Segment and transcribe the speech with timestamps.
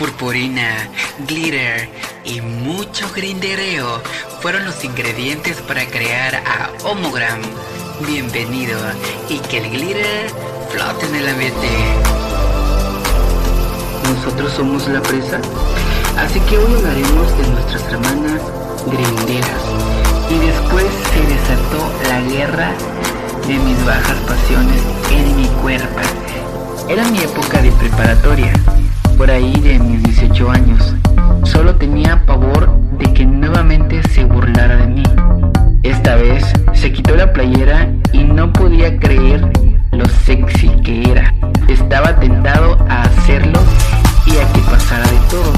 [0.00, 0.88] purpurina,
[1.28, 1.86] glitter
[2.24, 4.00] y mucho grindereo
[4.40, 7.38] fueron los ingredientes para crear a Homogram.
[8.06, 8.78] Bienvenido
[9.28, 10.30] y que el glitter
[10.70, 11.68] flote en el ambiente.
[14.04, 15.38] Nosotros somos la presa,
[16.16, 18.40] así que hoy hablaremos de nuestras hermanas
[18.86, 19.62] grinderas.
[20.30, 22.72] Y después se desató la guerra
[23.46, 24.80] de mis bajas pasiones
[25.10, 26.00] en mi cuerpo.
[26.88, 28.52] Era mi época de preparatoria,
[29.20, 30.94] por ahí de mis 18 años.
[31.44, 35.02] Solo tenía pavor de que nuevamente se burlara de mí.
[35.82, 39.46] Esta vez se quitó la playera y no podía creer
[39.92, 41.34] lo sexy que era.
[41.68, 43.60] Estaba tentado a hacerlo
[44.24, 45.52] y a que pasara de todo.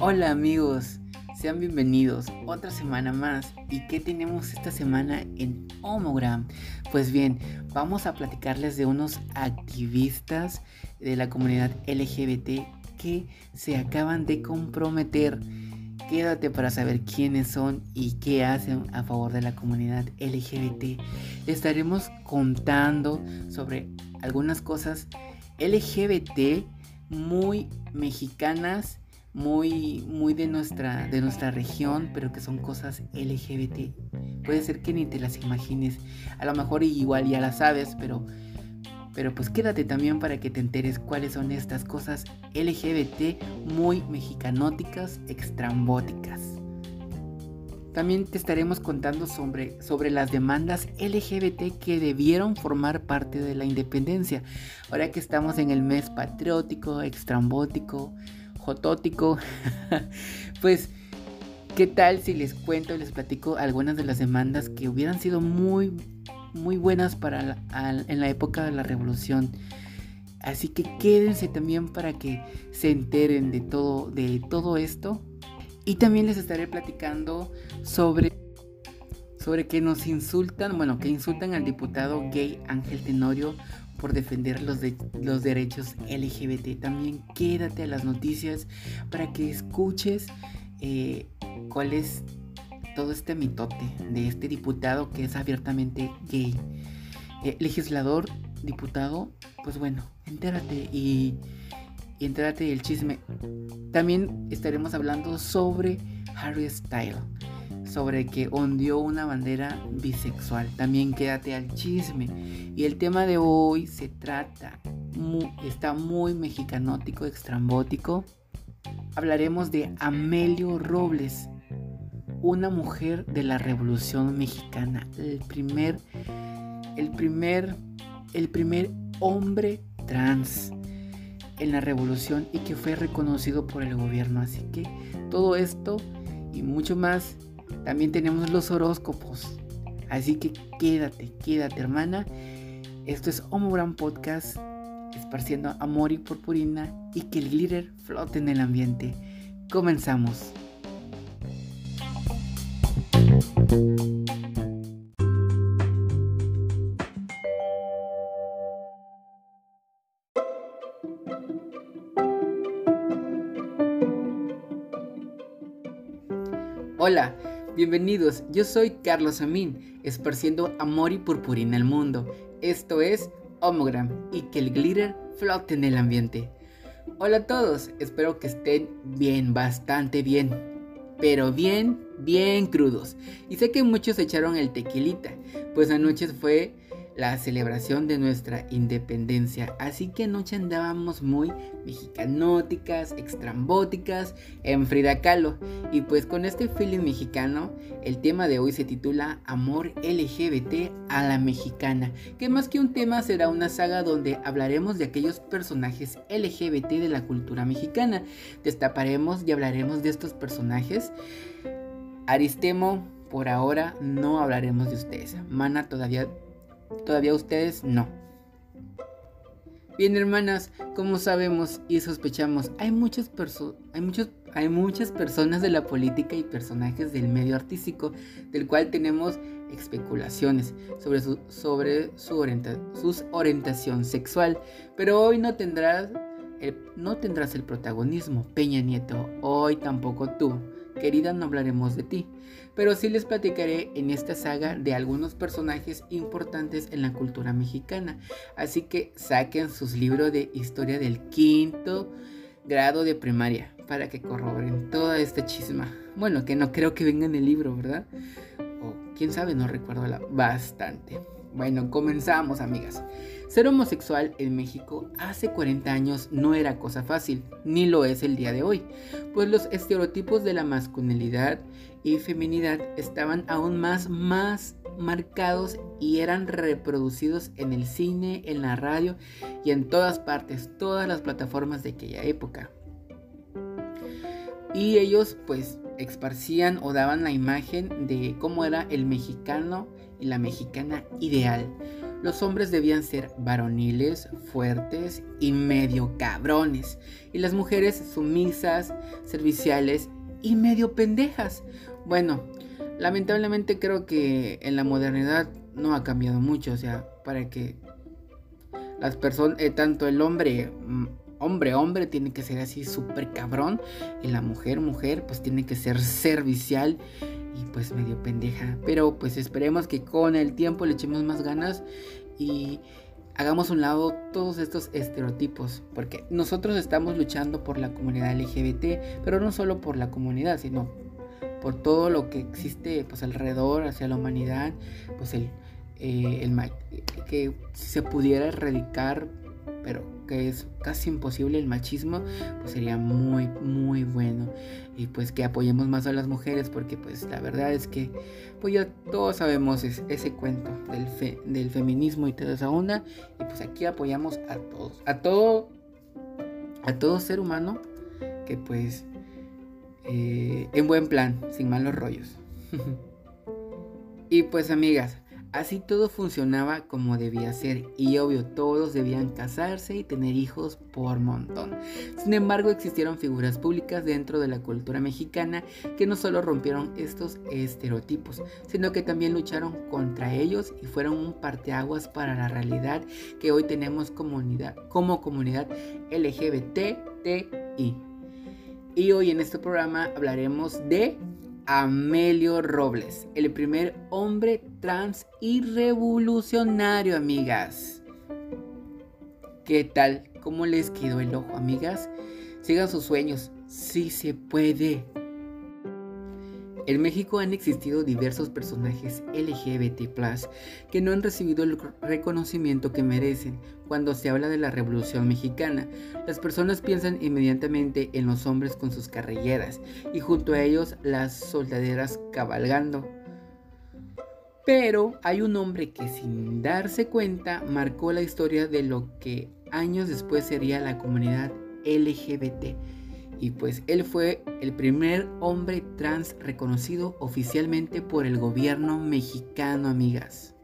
[0.00, 0.99] Hola amigos,
[1.40, 3.54] sean bienvenidos otra semana más.
[3.70, 6.46] ¿Y qué tenemos esta semana en Homogram?
[6.92, 7.38] Pues bien,
[7.72, 10.60] vamos a platicarles de unos activistas
[10.98, 12.66] de la comunidad LGBT
[12.98, 15.40] que se acaban de comprometer.
[16.10, 21.00] Quédate para saber quiénes son y qué hacen a favor de la comunidad LGBT.
[21.46, 23.88] Estaremos contando sobre
[24.20, 25.08] algunas cosas
[25.58, 26.66] LGBT
[27.08, 28.99] muy mexicanas
[29.32, 33.94] muy, muy de nuestra, de nuestra región, pero que son cosas LGBT.
[34.44, 35.98] Puede ser que ni te las imagines.
[36.38, 38.26] A lo mejor igual ya las sabes, pero,
[39.14, 45.20] pero pues quédate también para que te enteres cuáles son estas cosas LGBT muy mexicanóticas,
[45.28, 46.40] extrambóticas.
[47.92, 53.64] También te estaremos contando sobre, sobre las demandas LGBT que debieron formar parte de la
[53.64, 54.44] independencia.
[54.90, 58.14] Ahora que estamos en el mes patriótico, extrambótico,
[58.60, 59.38] jotótico.
[60.60, 60.90] pues,
[61.74, 65.40] ¿qué tal si les cuento y les platico algunas de las demandas que hubieran sido
[65.40, 65.92] muy,
[66.52, 67.58] muy buenas para
[68.08, 69.50] en la época de la revolución?
[70.40, 75.22] Así que quédense también para que se enteren de todo, de todo esto.
[75.84, 78.32] Y también les estaré platicando sobre,
[79.38, 83.54] sobre que nos insultan, bueno, que insultan al diputado gay Ángel Tenorio
[84.00, 86.80] por defender los, de, los derechos LGBT.
[86.80, 88.66] También quédate a las noticias
[89.10, 90.26] para que escuches
[90.80, 91.26] eh,
[91.68, 92.22] cuál es
[92.96, 93.76] todo este mitote
[94.10, 96.58] de este diputado que es abiertamente gay.
[97.44, 98.26] Eh, legislador,
[98.62, 99.30] diputado,
[99.62, 101.34] pues bueno, entérate y,
[102.18, 103.18] y entérate del chisme.
[103.92, 105.98] También estaremos hablando sobre
[106.36, 107.16] Harry Styles
[107.90, 110.68] sobre que ondeó una bandera bisexual.
[110.76, 112.28] También quédate al chisme.
[112.76, 114.78] Y el tema de hoy se trata,
[115.64, 118.24] está muy mexicanótico, extrambótico.
[119.16, 121.48] Hablaremos de Amelio Robles,
[122.42, 125.98] una mujer de la Revolución Mexicana, el primer,
[126.96, 127.76] el primer,
[128.32, 130.72] el primer hombre trans
[131.58, 134.40] en la revolución y que fue reconocido por el gobierno.
[134.40, 134.84] Así que
[135.30, 135.98] todo esto
[136.52, 137.36] y mucho más
[137.84, 139.56] también tenemos los horóscopos.
[140.08, 142.26] Así que quédate, quédate hermana.
[143.06, 144.56] Esto es Homogram Podcast,
[145.16, 149.14] esparciendo amor y purpurina y que el glitter flote en el ambiente.
[149.70, 150.52] Comenzamos.
[167.02, 167.34] Hola,
[167.80, 172.30] Bienvenidos, yo soy Carlos Amin, esparciendo amor y purpurina al mundo.
[172.60, 173.30] Esto es
[173.60, 176.50] Homogram y que el glitter flote en el ambiente.
[177.18, 180.50] Hola a todos, espero que estén bien, bastante bien.
[181.20, 183.16] Pero bien, bien crudos.
[183.48, 185.30] Y sé que muchos echaron el tequilita,
[185.74, 186.74] pues anoche fue
[187.16, 189.74] la celebración de nuestra independencia.
[189.78, 191.52] Así que anoche andábamos muy
[191.84, 195.58] mexicanóticas, extrambóticas, en Frida Kahlo.
[195.92, 201.26] Y pues con este feeling mexicano, el tema de hoy se titula Amor LGBT a
[201.26, 202.12] la mexicana.
[202.38, 207.08] Que más que un tema será una saga donde hablaremos de aquellos personajes LGBT de
[207.08, 208.22] la cultura mexicana.
[208.64, 211.12] Destaparemos y hablaremos de estos personajes.
[212.26, 215.36] Aristemo, por ahora no hablaremos de ustedes.
[215.48, 216.28] Mana todavía
[217.06, 218.08] Todavía ustedes no.
[219.98, 223.30] Bien, hermanas, como sabemos y sospechamos, hay muchas,
[223.92, 228.12] hay, muchos, hay muchas personas de la política y personajes del medio artístico,
[228.50, 229.38] del cual tenemos
[229.70, 232.42] especulaciones sobre su, sobre su
[232.94, 234.58] sus orientación sexual.
[234.96, 236.08] Pero hoy no tendrás,
[236.60, 239.28] el, no tendrás el protagonismo, Peña Nieto.
[239.42, 240.58] Hoy tampoco tú
[241.00, 242.26] querida, no hablaremos de ti,
[242.80, 248.18] pero sí les platicaré en esta saga de algunos personajes importantes en la cultura mexicana.
[248.56, 252.10] Así que saquen sus libros de historia del quinto
[252.64, 255.94] grado de primaria para que corroboren toda esta chisma.
[256.16, 258.06] Bueno, que no creo que venga en el libro, ¿verdad?
[258.82, 261.20] O quién sabe, no recuerdo bastante.
[261.52, 263.04] Bueno, comenzamos, amigas.
[263.50, 268.36] Ser homosexual en México hace 40 años no era cosa fácil, ni lo es el
[268.36, 268.84] día de hoy,
[269.34, 271.58] pues los estereotipos de la masculinidad
[272.04, 278.76] y feminidad estaban aún más, más marcados y eran reproducidos en el cine, en la
[278.76, 279.16] radio
[279.64, 282.70] y en todas partes, todas las plataformas de aquella época.
[284.74, 289.88] Y ellos pues esparcían o daban la imagen de cómo era el mexicano
[290.20, 291.66] y la mexicana ideal
[292.22, 296.98] los hombres debían ser varoniles, fuertes y medio cabrones,
[297.32, 298.92] y las mujeres sumisas,
[299.24, 300.08] serviciales
[300.42, 301.62] y medio pendejas.
[302.04, 302.44] Bueno,
[302.98, 307.76] lamentablemente creo que en la modernidad no ha cambiado mucho, o sea, para que
[309.00, 311.06] las personas, eh, tanto el hombre, mm,
[311.38, 313.80] hombre, hombre, tiene que ser así súper cabrón,
[314.22, 316.98] y la mujer, mujer, pues tiene que ser servicial
[317.60, 318.78] y pues medio pendeja.
[318.84, 321.82] Pero pues esperemos que con el tiempo le echemos más ganas
[322.38, 322.80] y
[323.34, 329.40] hagamos un lado todos estos estereotipos, porque nosotros estamos luchando por la comunidad LGBT, pero
[329.40, 330.88] no solo por la comunidad, sino
[331.60, 334.72] por todo lo que existe pues alrededor hacia la humanidad,
[335.18, 335.50] pues el,
[335.98, 339.26] eh, el que se pudiera erradicar
[339.82, 342.22] pero que es casi imposible el machismo,
[342.60, 344.52] pues sería muy, muy bueno.
[344.96, 348.12] Y pues que apoyemos más a las mujeres, porque pues la verdad es que,
[348.60, 351.08] pues ya todos sabemos ese cuento del,
[351.46, 353.02] del feminismo y toda esa onda.
[353.40, 355.68] Y pues aquí apoyamos a todos, a todo,
[356.84, 357.80] a todo ser humano
[358.46, 359.04] que pues
[360.04, 362.36] eh, en buen plan, sin malos rollos.
[364.30, 365.16] y pues amigas,
[365.52, 371.18] Así todo funcionaba como debía ser y obvio todos debían casarse y tener hijos por
[371.18, 371.76] montón.
[372.22, 375.64] Sin embargo existieron figuras públicas dentro de la cultura mexicana
[375.98, 381.32] que no solo rompieron estos estereotipos, sino que también lucharon contra ellos y fueron un
[381.32, 383.02] parteaguas para la realidad
[383.40, 385.66] que hoy tenemos como comunidad
[386.12, 387.96] LGBTI.
[388.94, 391.16] Y hoy en este programa hablaremos de
[391.72, 398.02] Amelio Robles, el primer hombre trans y revolucionario, amigas.
[399.64, 400.24] ¿Qué tal?
[400.42, 402.10] ¿Cómo les quedó el ojo, amigas?
[402.62, 405.04] Sigan sus sueños, sí se puede.
[406.90, 410.10] En México han existido diversos personajes LGBT
[410.90, 413.60] que no han recibido el reconocimiento que merecen.
[413.86, 415.86] Cuando se habla de la Revolución Mexicana,
[416.26, 419.80] las personas piensan inmediatamente en los hombres con sus carrilleras
[420.12, 423.08] y junto a ellos las soldaderas cabalgando.
[424.66, 430.08] Pero hay un hombre que sin darse cuenta marcó la historia de lo que años
[430.08, 431.52] después sería la comunidad
[431.84, 432.74] LGBT
[433.40, 440.54] y pues él fue el primer hombre trans reconocido oficialmente por el gobierno mexicano, amigas.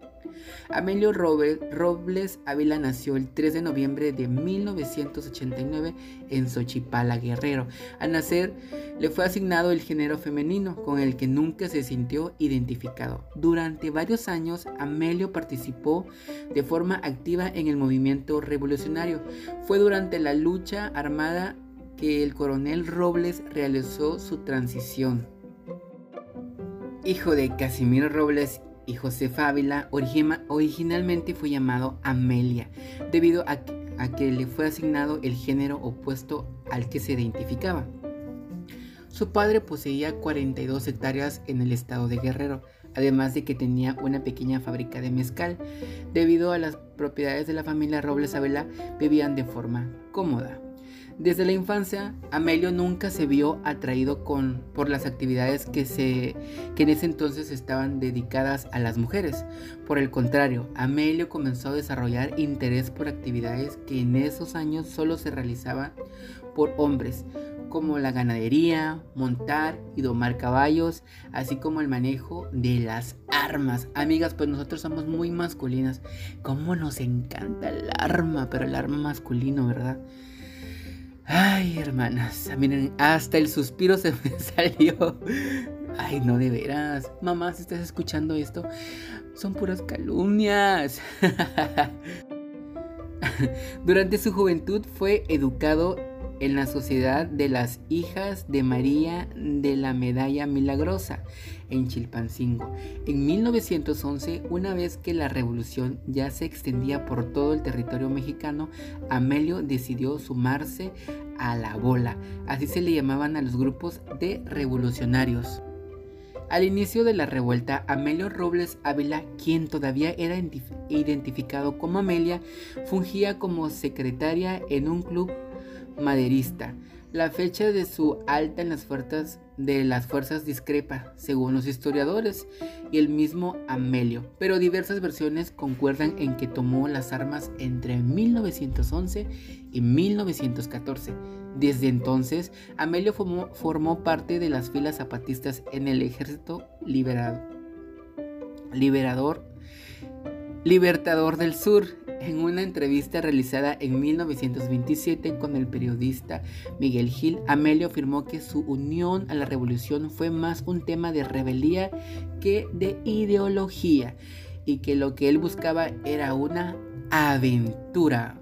[0.69, 5.95] Amelio Robles Ávila nació el 3 de noviembre de 1989
[6.29, 7.69] en Xochipala, Guerrero.
[8.01, 8.53] Al nacer
[8.99, 13.25] le fue asignado el género femenino con el que nunca se sintió identificado.
[13.35, 16.07] Durante varios años Amelio participó
[16.53, 19.23] de forma activa en el movimiento revolucionario.
[19.67, 21.57] Fue durante la lucha armada
[21.97, 25.27] que el coronel Robles realizó su transición.
[27.05, 29.89] Hijo de Casimiro Robles y Josefa Ávila,
[30.49, 32.71] originalmente fue llamado Amelia,
[33.13, 33.65] debido a
[34.17, 37.87] que le fue asignado el género opuesto al que se identificaba.
[39.09, 42.63] Su padre poseía 42 hectáreas en el estado de Guerrero,
[42.95, 45.59] además de que tenía una pequeña fábrica de mezcal.
[46.13, 48.67] Debido a las propiedades de la familia Robles Ávila,
[48.99, 50.61] vivían de forma cómoda.
[51.19, 56.37] Desde la infancia, Amelio nunca se vio atraído con, por las actividades que, se,
[56.75, 59.47] que en ese entonces estaban dedicadas a las mujeres.
[59.87, 65.17] Por el contrario, Amelio comenzó a desarrollar interés por actividades que en esos años solo
[65.17, 65.95] se realizaban
[66.55, 67.25] por hombres,
[67.71, 73.89] como la ganadería, montar y domar caballos, así como el manejo de las armas.
[73.95, 76.03] Amigas, pues nosotros somos muy masculinas.
[76.43, 78.51] ¿Cómo nos encanta el arma?
[78.51, 79.99] Pero el arma masculino, ¿verdad?
[81.27, 85.19] Ay, hermanas, miren, hasta el suspiro se me salió.
[85.99, 87.11] Ay, no de veras.
[87.21, 88.63] Mamá, si estás escuchando esto,
[89.35, 91.01] son puras calumnias.
[93.85, 95.97] Durante su juventud fue educado
[96.39, 101.25] en la Sociedad de las Hijas de María de la Medalla Milagrosa
[101.71, 102.71] en Chilpancingo.
[103.07, 108.69] En 1911, una vez que la revolución ya se extendía por todo el territorio mexicano,
[109.11, 110.93] Amelio decidió sumarse
[111.39, 115.63] a la bola, así se le llamaban a los grupos de revolucionarios.
[116.49, 120.41] Al inicio de la revuelta, Amelio Robles Ávila, quien todavía era
[120.89, 122.41] identificado como Amelia,
[122.87, 125.33] fungía como secretaria en un club
[126.01, 126.75] maderista.
[127.17, 132.47] La fecha de su alta en las fuerzas de las fuerzas discrepa, según los historiadores
[132.93, 139.27] y el mismo Amelio, pero diversas versiones concuerdan en que tomó las armas entre 1911
[139.73, 141.15] y 1914.
[141.59, 147.41] Desde entonces, Amelio formó, parte de las filas zapatistas en el ejército liberado,
[148.75, 149.43] liberador,
[150.65, 151.87] libertador del sur
[152.21, 156.43] en una entrevista realizada en 1927 con el periodista
[156.81, 161.25] Miguel Gil, Amelio afirmó que su unión a la revolución fue más un tema de
[161.25, 161.91] rebeldía
[162.41, 164.17] que de ideología
[164.65, 166.77] y que lo que él buscaba era una
[167.11, 168.41] aventura.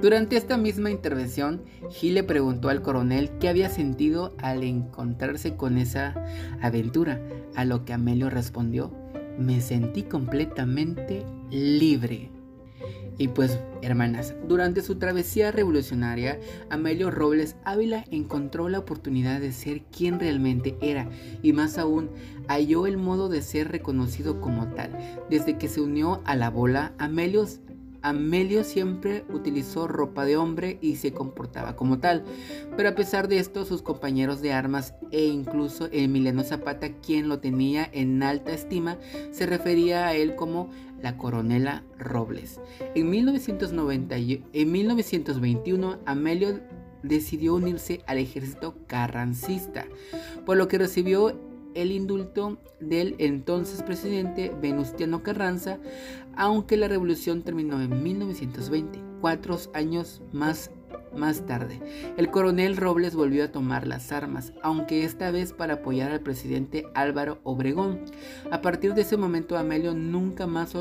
[0.00, 5.78] Durante esta misma intervención, Gil le preguntó al coronel qué había sentido al encontrarse con
[5.78, 6.14] esa
[6.60, 7.22] aventura,
[7.54, 8.92] a lo que Amelio respondió,
[9.38, 12.30] me sentí completamente libre.
[13.16, 19.82] Y pues, hermanas, durante su travesía revolucionaria, Amelio Robles Ávila encontró la oportunidad de ser
[19.82, 21.08] quien realmente era
[21.40, 22.10] y más aún
[22.48, 24.90] halló el modo de ser reconocido como tal.
[25.30, 27.46] Desde que se unió a la bola, Amelio
[28.04, 32.22] Amelio siempre utilizó ropa de hombre y se comportaba como tal,
[32.76, 37.40] pero a pesar de esto sus compañeros de armas e incluso Emiliano Zapata, quien lo
[37.40, 38.98] tenía en alta estima,
[39.32, 40.68] se refería a él como
[41.00, 42.60] la coronela Robles.
[42.94, 44.16] En, 1990,
[44.52, 46.60] en 1921 Amelio
[47.02, 49.86] decidió unirse al ejército carrancista,
[50.44, 51.38] por lo que recibió
[51.74, 55.78] el indulto del entonces presidente Venustiano Carranza,
[56.36, 60.70] aunque la revolución terminó en 1920, cuatro años más
[61.16, 61.80] más tarde,
[62.16, 66.86] el coronel Robles volvió a tomar las armas, aunque esta vez para apoyar al presidente
[66.92, 68.00] Álvaro Obregón.
[68.50, 70.76] A partir de ese momento, Amelio nunca más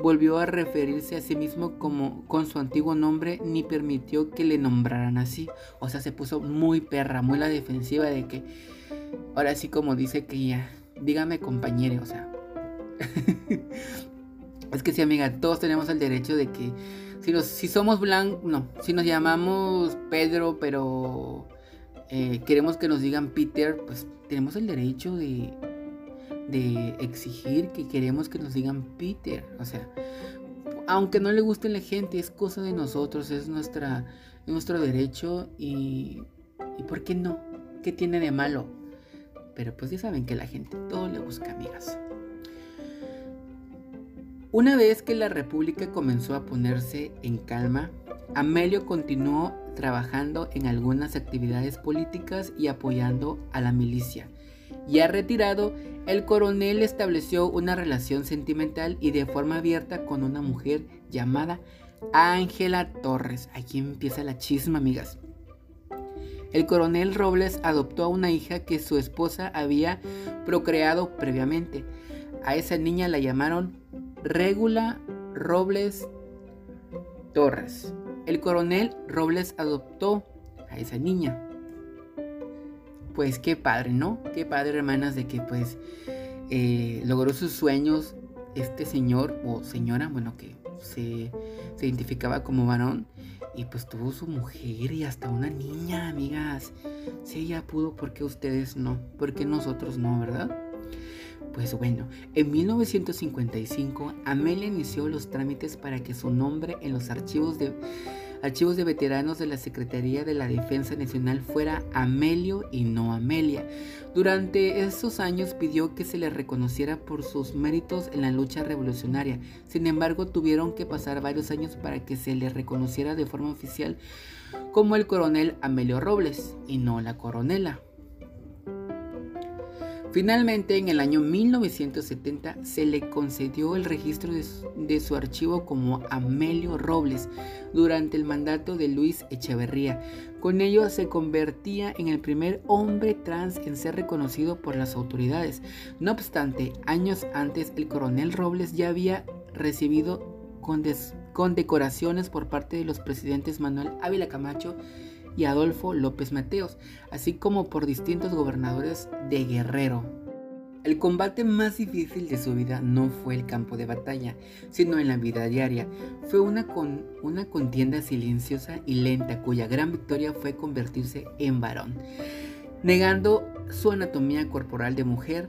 [0.00, 4.56] volvió a referirse a sí mismo como con su antiguo nombre ni permitió que le
[4.56, 5.50] nombraran así.
[5.80, 8.44] O sea, se puso muy perra, muy la defensiva de que
[9.34, 12.28] Ahora sí, como dice que ya, dígame compañero, o sea.
[14.72, 16.72] es que sí, amiga, todos tenemos el derecho de que
[17.20, 21.46] si, si somos blancos, no, si nos llamamos Pedro, pero
[22.10, 25.54] eh, queremos que nos digan Peter, pues tenemos el derecho de,
[27.00, 29.88] exigir que queremos que nos digan Peter, o sea,
[30.86, 34.06] aunque no le guste la gente, es cosa de nosotros, es nuestra,
[34.46, 36.22] nuestro derecho y,
[36.78, 37.38] y ¿por qué no?
[37.82, 38.66] ¿Qué tiene de malo?
[39.54, 41.98] Pero pues ya saben que la gente todo le busca amigas.
[44.58, 47.92] Una vez que la República comenzó a ponerse en calma,
[48.34, 54.26] Amelio continuó trabajando en algunas actividades políticas y apoyando a la milicia.
[54.88, 55.72] Ya retirado,
[56.08, 61.60] el coronel estableció una relación sentimental y de forma abierta con una mujer llamada
[62.12, 63.50] Ángela Torres.
[63.54, 65.20] Aquí empieza la chisma, amigas.
[66.52, 70.00] El coronel Robles adoptó a una hija que su esposa había
[70.44, 71.84] procreado previamente.
[72.44, 73.76] A esa niña la llamaron
[74.24, 74.98] Regula
[75.34, 76.08] Robles
[77.34, 77.94] Torres.
[78.26, 80.24] El coronel Robles adoptó
[80.70, 81.40] a esa niña.
[83.14, 84.18] Pues qué padre, ¿no?
[84.34, 85.78] Qué padre, hermanas, de que pues
[86.50, 88.16] eh, logró sus sueños
[88.54, 91.30] este señor o señora, bueno, que se,
[91.76, 93.06] se identificaba como varón
[93.54, 96.72] y pues tuvo su mujer y hasta una niña, amigas.
[97.24, 98.98] Si ella pudo, ¿por qué ustedes no?
[99.16, 100.67] ¿Por qué nosotros no, verdad?
[101.52, 107.58] Pues bueno, en 1955 Amelia inició los trámites para que su nombre en los archivos
[107.58, 107.74] de
[108.42, 113.66] archivos de veteranos de la Secretaría de la Defensa Nacional fuera Amelio y no Amelia.
[114.14, 119.40] Durante esos años pidió que se le reconociera por sus méritos en la lucha revolucionaria.
[119.66, 123.98] Sin embargo, tuvieron que pasar varios años para que se le reconociera de forma oficial
[124.72, 127.80] como el coronel Amelio Robles y no la coronela.
[130.18, 136.76] Finalmente, en el año 1970 se le concedió el registro de su, archivo como Amelio
[136.76, 137.28] Robles
[137.72, 140.02] durante el mandato de Luis Echeverría.
[140.40, 145.62] Con ello se convertía en el primer hombre trans en ser reconocido por las autoridades.
[146.00, 150.36] No obstante, años antes el coronel Robles ya había recibido
[151.32, 154.76] condecoraciones por parte de los presidentes Manuel Ávila Camacho
[155.38, 156.78] y Adolfo López Mateos,
[157.12, 160.02] así como por distintos gobernadores de Guerrero.
[160.82, 164.34] El combate más difícil de su vida no fue el campo de batalla,
[164.70, 165.86] sino en la vida diaria.
[166.28, 171.94] Fue una, con, una contienda silenciosa y lenta cuya gran victoria fue convertirse en varón,
[172.82, 175.48] negando su anatomía corporal de mujer,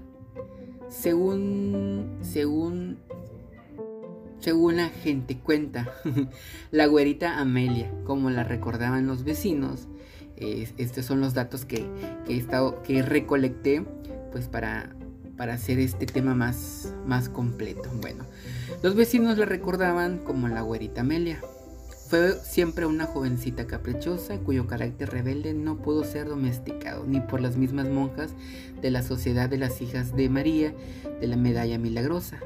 [0.88, 3.00] según, según,
[4.40, 5.88] según la gente cuenta,
[6.72, 9.88] la güerita Amelia, como la recordaban los vecinos,
[10.38, 11.86] estos son los datos que,
[12.26, 13.84] que, he estado, que recolecté
[14.32, 14.96] pues para,
[15.38, 17.90] para hacer este tema más, más completo.
[18.02, 18.26] Bueno,
[18.84, 21.42] los vecinos la recordaban como la güerita Amelia.
[22.08, 27.56] Fue siempre una jovencita caprichosa cuyo carácter rebelde no pudo ser domesticado ni por las
[27.56, 28.32] mismas monjas
[28.82, 30.74] de la Sociedad de las Hijas de María
[31.22, 32.40] de la Medalla Milagrosa,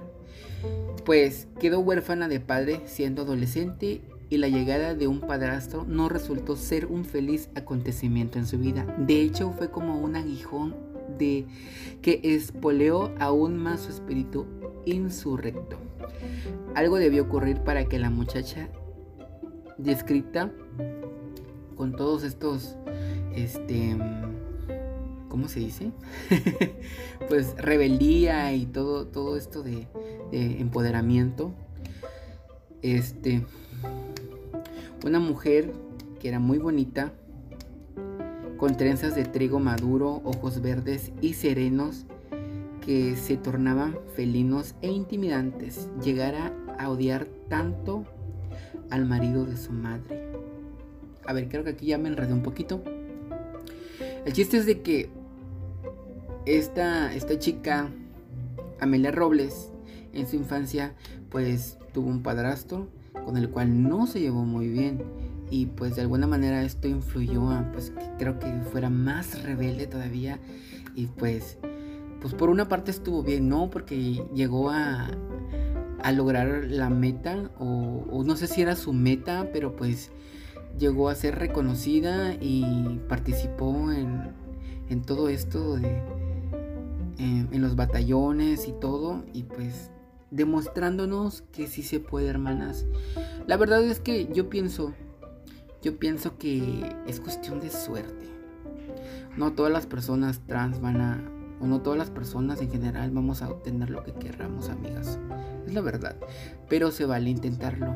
[1.05, 6.55] pues quedó huérfana de padre siendo adolescente y la llegada de un padrastro no resultó
[6.55, 8.85] ser un feliz acontecimiento en su vida.
[8.97, 10.75] De hecho, fue como un aguijón
[11.17, 11.45] de
[12.01, 14.45] que espoleó aún más su espíritu
[14.85, 15.77] insurrecto.
[16.75, 18.69] Algo debió ocurrir para que la muchacha
[19.77, 20.51] descrita
[21.75, 22.75] con todos estos,
[23.35, 23.95] este,
[25.33, 25.89] ¿cómo se dice?
[27.27, 29.87] pues rebeldía y todo, todo esto de,
[30.29, 31.55] de empoderamiento.
[32.83, 33.43] Este,
[35.03, 35.73] una mujer
[36.19, 37.13] que era muy bonita,
[38.57, 42.05] con trenzas de trigo maduro, ojos verdes y serenos
[42.85, 48.05] que se tornaban felinos e intimidantes, llegara a odiar tanto
[48.91, 50.31] al marido de su madre.
[51.25, 52.83] A ver, creo que aquí ya me enredé un poquito.
[54.25, 55.22] El chiste es de que
[56.45, 57.89] esta, esta chica,
[58.79, 59.71] Amelia Robles,
[60.13, 60.93] en su infancia,
[61.29, 62.87] pues tuvo un padrastro
[63.25, 65.03] con el cual no se llevó muy bien.
[65.49, 69.87] Y pues de alguna manera esto influyó a pues que creo que fuera más rebelde
[69.87, 70.39] todavía.
[70.95, 71.57] Y pues,
[72.21, 73.69] pues por una parte estuvo bien, ¿no?
[73.69, 75.09] Porque llegó a,
[76.01, 80.11] a lograr la meta, o, no sé si era su meta, pero pues
[80.77, 84.31] llegó a ser reconocida y participó en,
[84.89, 86.01] en todo esto de,
[87.17, 89.91] en, los batallones y todo, y pues
[90.31, 92.85] demostrándonos que sí se puede, hermanas.
[93.47, 94.93] La verdad es que yo pienso,
[95.81, 98.27] yo pienso que es cuestión de suerte.
[99.37, 101.23] No todas las personas trans van a,
[101.59, 105.19] o no todas las personas en general vamos a obtener lo que querramos, amigas.
[105.65, 106.15] Es la verdad.
[106.69, 107.93] Pero se vale intentarlo.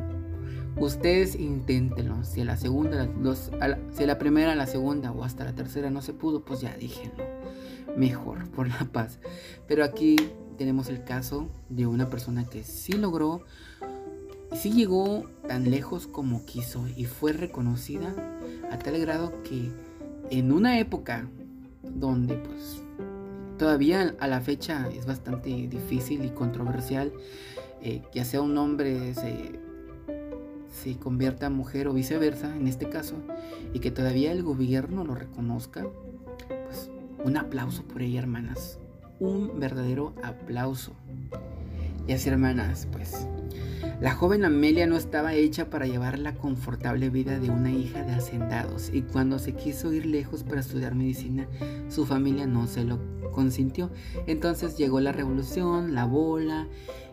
[0.80, 2.24] Ustedes inténtenlo.
[2.24, 3.10] Si la segunda,
[3.92, 7.37] si la primera, la segunda o hasta la tercera no se pudo, pues ya díjenlo.
[7.96, 9.20] Mejor, por la paz.
[9.68, 10.16] Pero aquí
[10.58, 13.44] tenemos el caso de una persona que sí logró,
[14.54, 18.14] sí llegó tan lejos como quiso y fue reconocida
[18.72, 19.72] a tal grado que
[20.32, 21.28] en una época
[21.84, 22.82] donde pues
[23.58, 27.12] todavía a la fecha es bastante difícil y controversial
[27.82, 29.60] eh, que sea un hombre se,
[30.72, 33.16] se convierta en mujer o viceversa, en este caso,
[33.74, 35.88] y que todavía el gobierno lo reconozca,
[37.28, 38.80] un aplauso por ella, hermanas.
[39.20, 40.94] Un verdadero aplauso.
[42.08, 43.28] Y así, hermanas, pues
[44.00, 48.14] la joven Amelia no estaba hecha para llevar la confortable vida de una hija de
[48.14, 51.48] hacendados y cuando se quiso ir lejos para estudiar medicina,
[51.90, 53.00] su familia no se lo
[53.32, 53.92] consintió.
[54.26, 56.68] Entonces llegó la revolución, la bola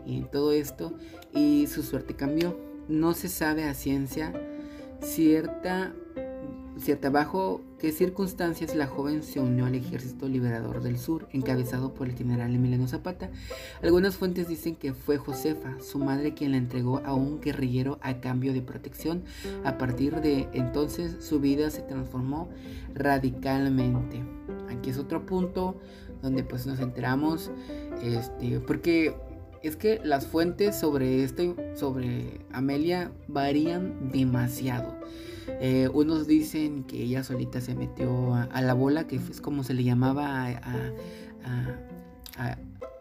[0.07, 0.95] y todo esto
[1.35, 2.57] y su suerte cambió.
[2.87, 4.33] No se sabe a ciencia
[5.01, 5.93] cierta
[6.79, 12.09] cierta bajo qué circunstancias la joven se unió al ejército liberador del sur, encabezado por
[12.09, 13.31] el general Emiliano Zapata.
[13.83, 18.21] Algunas fuentes dicen que fue Josefa, su madre, quien la entregó a un guerrillero a
[18.21, 19.25] cambio de protección.
[19.65, 22.49] A partir de entonces su vida se transformó
[22.95, 24.23] radicalmente.
[24.69, 25.77] Aquí es otro punto
[26.23, 27.51] donde pues nos enteramos,
[28.03, 29.15] este, porque
[29.63, 34.95] es que las fuentes sobre este, sobre Amelia varían demasiado.
[35.49, 39.75] Eh, unos dicen que ella solita se metió a, la bola, que es como se
[39.75, 40.47] le llamaba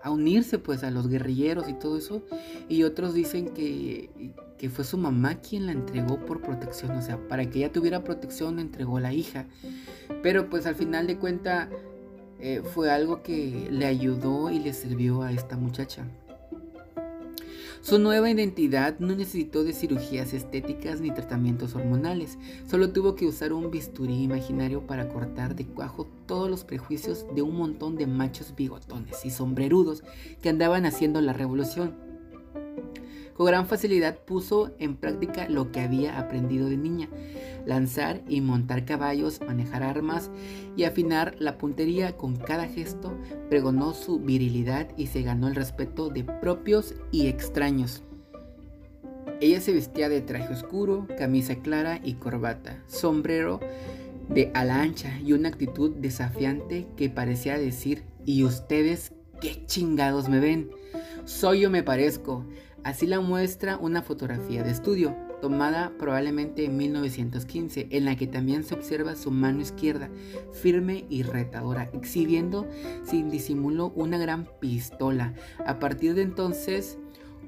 [0.04, 2.24] a, unirse pues a los guerrilleros y todo eso.
[2.70, 6.92] Y otros dicen que, que, fue su mamá quien la entregó por protección.
[6.92, 9.46] O sea, para que ella tuviera protección entregó a la hija.
[10.22, 11.70] Pero pues al final de cuenta
[12.40, 16.06] eh, fue algo que le ayudó y le sirvió a esta muchacha.
[17.84, 23.52] Su nueva identidad no necesitó de cirugías estéticas ni tratamientos hormonales, solo tuvo que usar
[23.52, 28.56] un bisturí imaginario para cortar de cuajo todos los prejuicios de un montón de machos
[28.56, 30.02] bigotones y sombrerudos
[30.42, 31.94] que andaban haciendo la revolución.
[33.36, 37.10] Con gran facilidad puso en práctica lo que había aprendido de niña,
[37.66, 40.30] lanzar y montar caballos, manejar armas
[40.76, 43.18] y afinar la puntería con cada gesto,
[43.50, 48.04] pregonó su virilidad y se ganó el respeto de propios y extraños.
[49.42, 53.60] Ella se vestía de traje oscuro, camisa clara y corbata, sombrero
[54.30, 60.40] de ala ancha y una actitud desafiante que parecía decir, ¿y ustedes qué chingados me
[60.40, 60.70] ven?
[61.26, 62.46] Soy yo me parezco.
[62.84, 68.64] Así la muestra una fotografía de estudio, tomada probablemente en 1915, en la que también
[68.64, 70.10] se observa su mano izquierda,
[70.52, 72.68] firme y retadora, exhibiendo
[73.04, 75.34] sin disimulo una gran pistola.
[75.66, 76.98] A partir de entonces,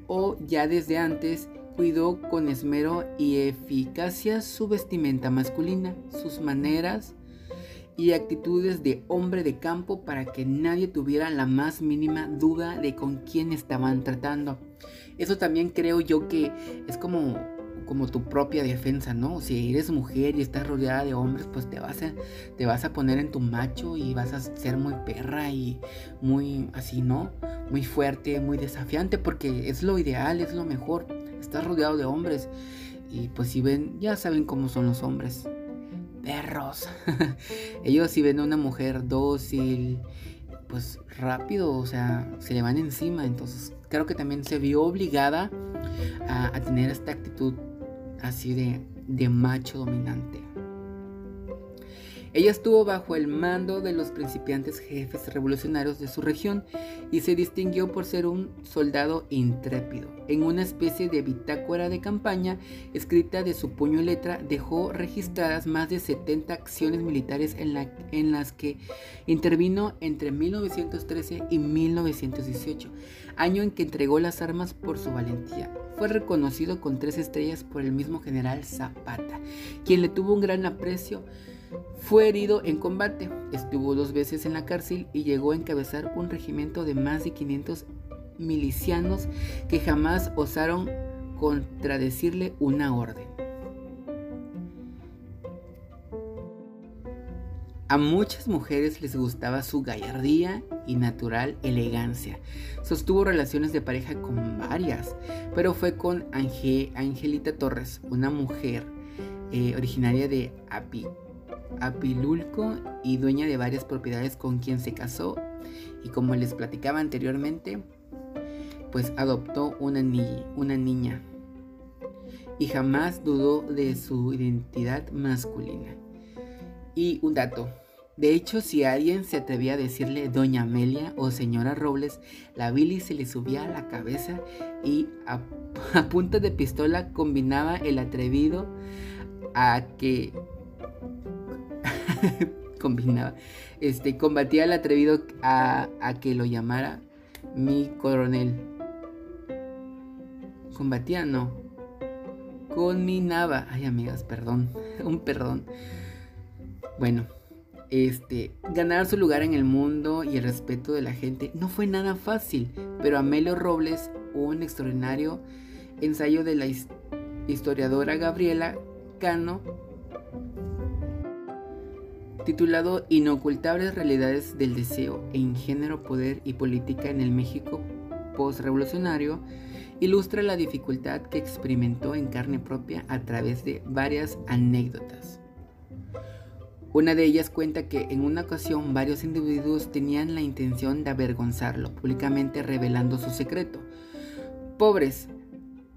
[0.08, 7.14] o ya desde antes, cuidó con esmero y eficacia su vestimenta masculina, sus maneras
[7.98, 12.96] y actitudes de hombre de campo para que nadie tuviera la más mínima duda de
[12.96, 14.58] con quién estaban tratando.
[15.18, 16.52] Eso también creo yo que
[16.88, 17.38] es como
[17.86, 19.40] como tu propia defensa, ¿no?
[19.42, 22.14] Si eres mujer y estás rodeada de hombres, pues te vas a,
[22.58, 25.80] te vas a poner en tu macho y vas a ser muy perra y
[26.22, 27.32] muy así, ¿no?
[27.70, 31.08] Muy fuerte, muy desafiante, porque es lo ideal, es lo mejor
[31.40, 32.50] estás rodeado de hombres.
[33.10, 35.48] Y pues si ven, ya saben cómo son los hombres.
[36.24, 36.90] Perros.
[37.84, 40.00] Ellos si ven a una mujer dócil,
[40.68, 43.26] pues rápido, o sea, se le van encima.
[43.26, 45.52] Entonces creo que también se vio obligada
[46.28, 47.54] a, tener esta actitud
[48.22, 50.46] así de, de macho dominante.
[52.36, 56.66] Ella estuvo bajo el mando de los principiantes jefes revolucionarios de su región
[57.10, 60.10] y se distinguió por ser un soldado intrépido.
[60.28, 62.60] En una especie de bitácora de campaña
[62.94, 67.74] escrita de su puño y letra dejó registradas más de 70 acciones militares en,
[68.12, 68.80] en las que
[69.28, 72.90] intervino entre 1913 y 1918,
[73.38, 75.72] año en que entregó las armas por su valentía.
[75.98, 79.40] Fue reconocido con tres estrellas por el mismo general Zapata,
[79.86, 81.24] quien le tuvo un gran aprecio
[82.00, 86.30] fue herido en combate, estuvo dos veces en la cárcel y llegó a encabezar un
[86.30, 87.86] regimiento de más de 500
[88.38, 89.28] milicianos
[89.70, 90.90] que jamás osaron
[91.40, 93.28] contradecirle una orden.
[97.88, 102.40] A muchas mujeres les gustaba su gallardía y natural elegancia.
[102.84, 105.16] Sostuvo relaciones de pareja con varias,
[105.54, 108.84] pero fue con Angelita Torres, una mujer
[109.52, 111.08] eh, originaria de Api
[111.80, 115.36] Apilulco y dueña de varias propiedades con quien se casó
[116.04, 117.84] y como les platicaba anteriormente,
[118.92, 121.22] pues adoptó una niña
[122.60, 125.96] y jamás dudó de su identidad masculina.
[126.96, 127.70] Y un dato,
[128.18, 132.20] de hecho, si alguien se atrevía a decirle Doña Amelia o Señora Robles,
[132.56, 134.40] la Billy se le subía a la cabeza
[134.84, 135.42] y a,
[135.94, 138.68] a punta de pistola combinaba el atrevido
[139.54, 140.32] a que
[142.80, 143.36] combinaba.
[143.82, 145.88] Este, combatía al atrevido a,
[146.22, 147.02] que lo llamara
[147.56, 148.56] mi coronel.
[150.74, 151.52] Combatía, no.
[152.74, 153.68] Conminaba.
[153.70, 154.70] Ay, amigas, perdón.
[155.04, 155.66] Un perdón.
[157.00, 157.28] Bueno,
[157.90, 161.88] este, ganar su lugar en el mundo y el respeto de la gente no fue
[161.88, 162.72] nada fácil,
[163.02, 165.40] pero Amelio Robles, un extraordinario
[166.02, 166.68] ensayo de la
[167.48, 168.76] historiadora Gabriela
[169.20, 169.62] Cano,
[172.46, 177.82] titulado Inocultables realidades del deseo en género, poder y política en el México
[178.36, 179.40] postrevolucionario,
[180.00, 185.40] ilustra la dificultad que experimentó en carne propia a través de varias anécdotas.
[186.96, 191.94] Una de ellas cuenta que en una ocasión varios individuos tenían la intención de avergonzarlo,
[191.94, 193.82] públicamente revelando su secreto.
[194.78, 195.28] Pobres,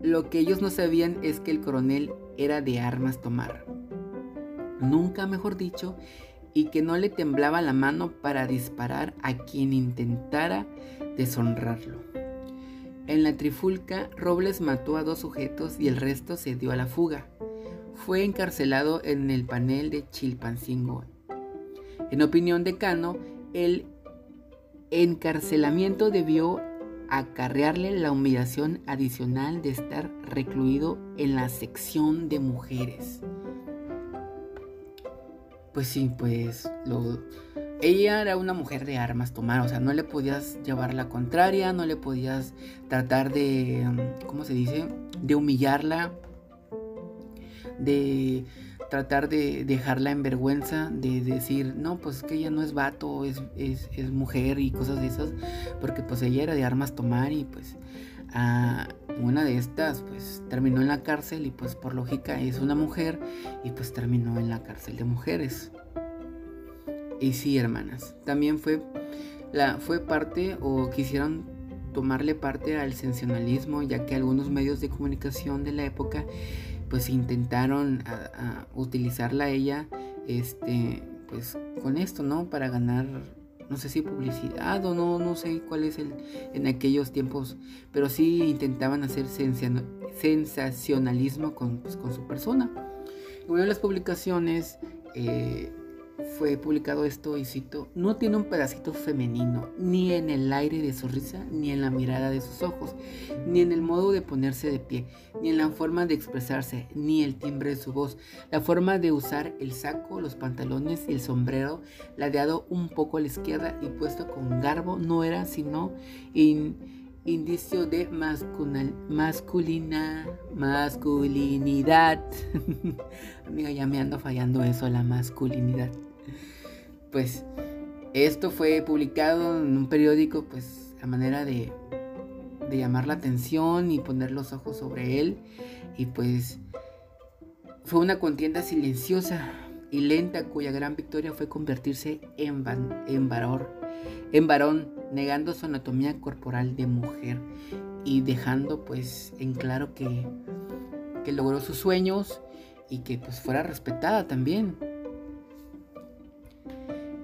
[0.00, 3.64] lo que ellos no sabían es que el coronel era de armas tomar.
[4.80, 5.94] Nunca mejor dicho,
[6.52, 10.66] y que no le temblaba la mano para disparar a quien intentara
[11.16, 12.00] deshonrarlo.
[13.06, 16.86] En la trifulca, Robles mató a dos sujetos y el resto se dio a la
[16.86, 17.28] fuga.
[18.06, 21.04] Fue encarcelado en el panel de Chilpancingo.
[22.10, 23.18] En opinión de Cano,
[23.52, 23.86] el
[24.90, 26.60] encarcelamiento debió
[27.10, 33.20] acarrearle la humillación adicional de estar recluido en la sección de mujeres.
[35.74, 36.70] Pues sí, pues.
[37.80, 41.72] Ella era una mujer de armas tomar, o sea, no le podías llevar la contraria,
[41.72, 42.54] no le podías
[42.88, 43.86] tratar de,
[44.26, 44.88] ¿cómo se dice?
[45.22, 46.12] De humillarla,
[47.78, 48.44] de
[48.90, 53.42] tratar de dejarla en vergüenza, de decir, no, pues que ella no es vato, es,
[53.56, 55.30] es, es mujer y cosas de esas,
[55.80, 57.76] porque pues ella era de armas tomar y pues
[58.32, 58.88] a
[59.22, 63.18] una de estas pues terminó en la cárcel y pues por lógica es una mujer
[63.64, 65.70] y pues terminó en la cárcel de mujeres.
[67.20, 68.80] Y sí, hermanas, también fue
[69.52, 71.44] la fue parte o quisieron
[71.92, 76.24] tomarle parte al sensacionalismo, ya que algunos medios de comunicación de la época
[76.88, 78.02] pues intentaron
[78.74, 79.88] utilizarla a ella
[80.26, 82.48] este pues con esto, ¿no?
[82.48, 83.06] Para ganar
[83.68, 86.14] no sé si publicidad o no, no sé cuál es el
[86.54, 87.56] en aquellos tiempos,
[87.92, 92.70] pero sí intentaban hacer sensacionalismo con, pues, con su persona.
[93.48, 94.78] Las publicaciones
[95.14, 95.72] eh,
[96.36, 100.92] fue publicado esto y cito, no tiene un pedacito femenino, ni en el aire de
[100.92, 102.96] su risa, ni en la mirada de sus ojos,
[103.46, 105.06] ni en el modo de ponerse de pie,
[105.40, 108.18] ni en la forma de expresarse, ni el timbre de su voz,
[108.50, 111.82] la forma de usar el saco, los pantalones y el sombrero,
[112.16, 115.92] ladeado un poco a la izquierda y puesto con garbo, no era sino
[117.24, 118.92] indicio de masculina,
[120.54, 122.24] masculinidad.
[123.46, 125.92] Amiga, ya me ando fallando eso, la masculinidad
[127.10, 127.44] pues
[128.14, 131.72] esto fue publicado en un periódico pues a manera de,
[132.68, 135.38] de llamar la atención y poner los ojos sobre él
[135.96, 136.58] y pues
[137.84, 139.50] fue una contienda silenciosa
[139.90, 142.64] y lenta cuya gran victoria fue convertirse en,
[143.06, 143.66] en, varón,
[144.32, 147.40] en varón, negando su anatomía corporal de mujer
[148.04, 150.26] y dejando pues en claro que,
[151.24, 152.42] que logró sus sueños
[152.90, 154.76] y que pues fuera respetada también.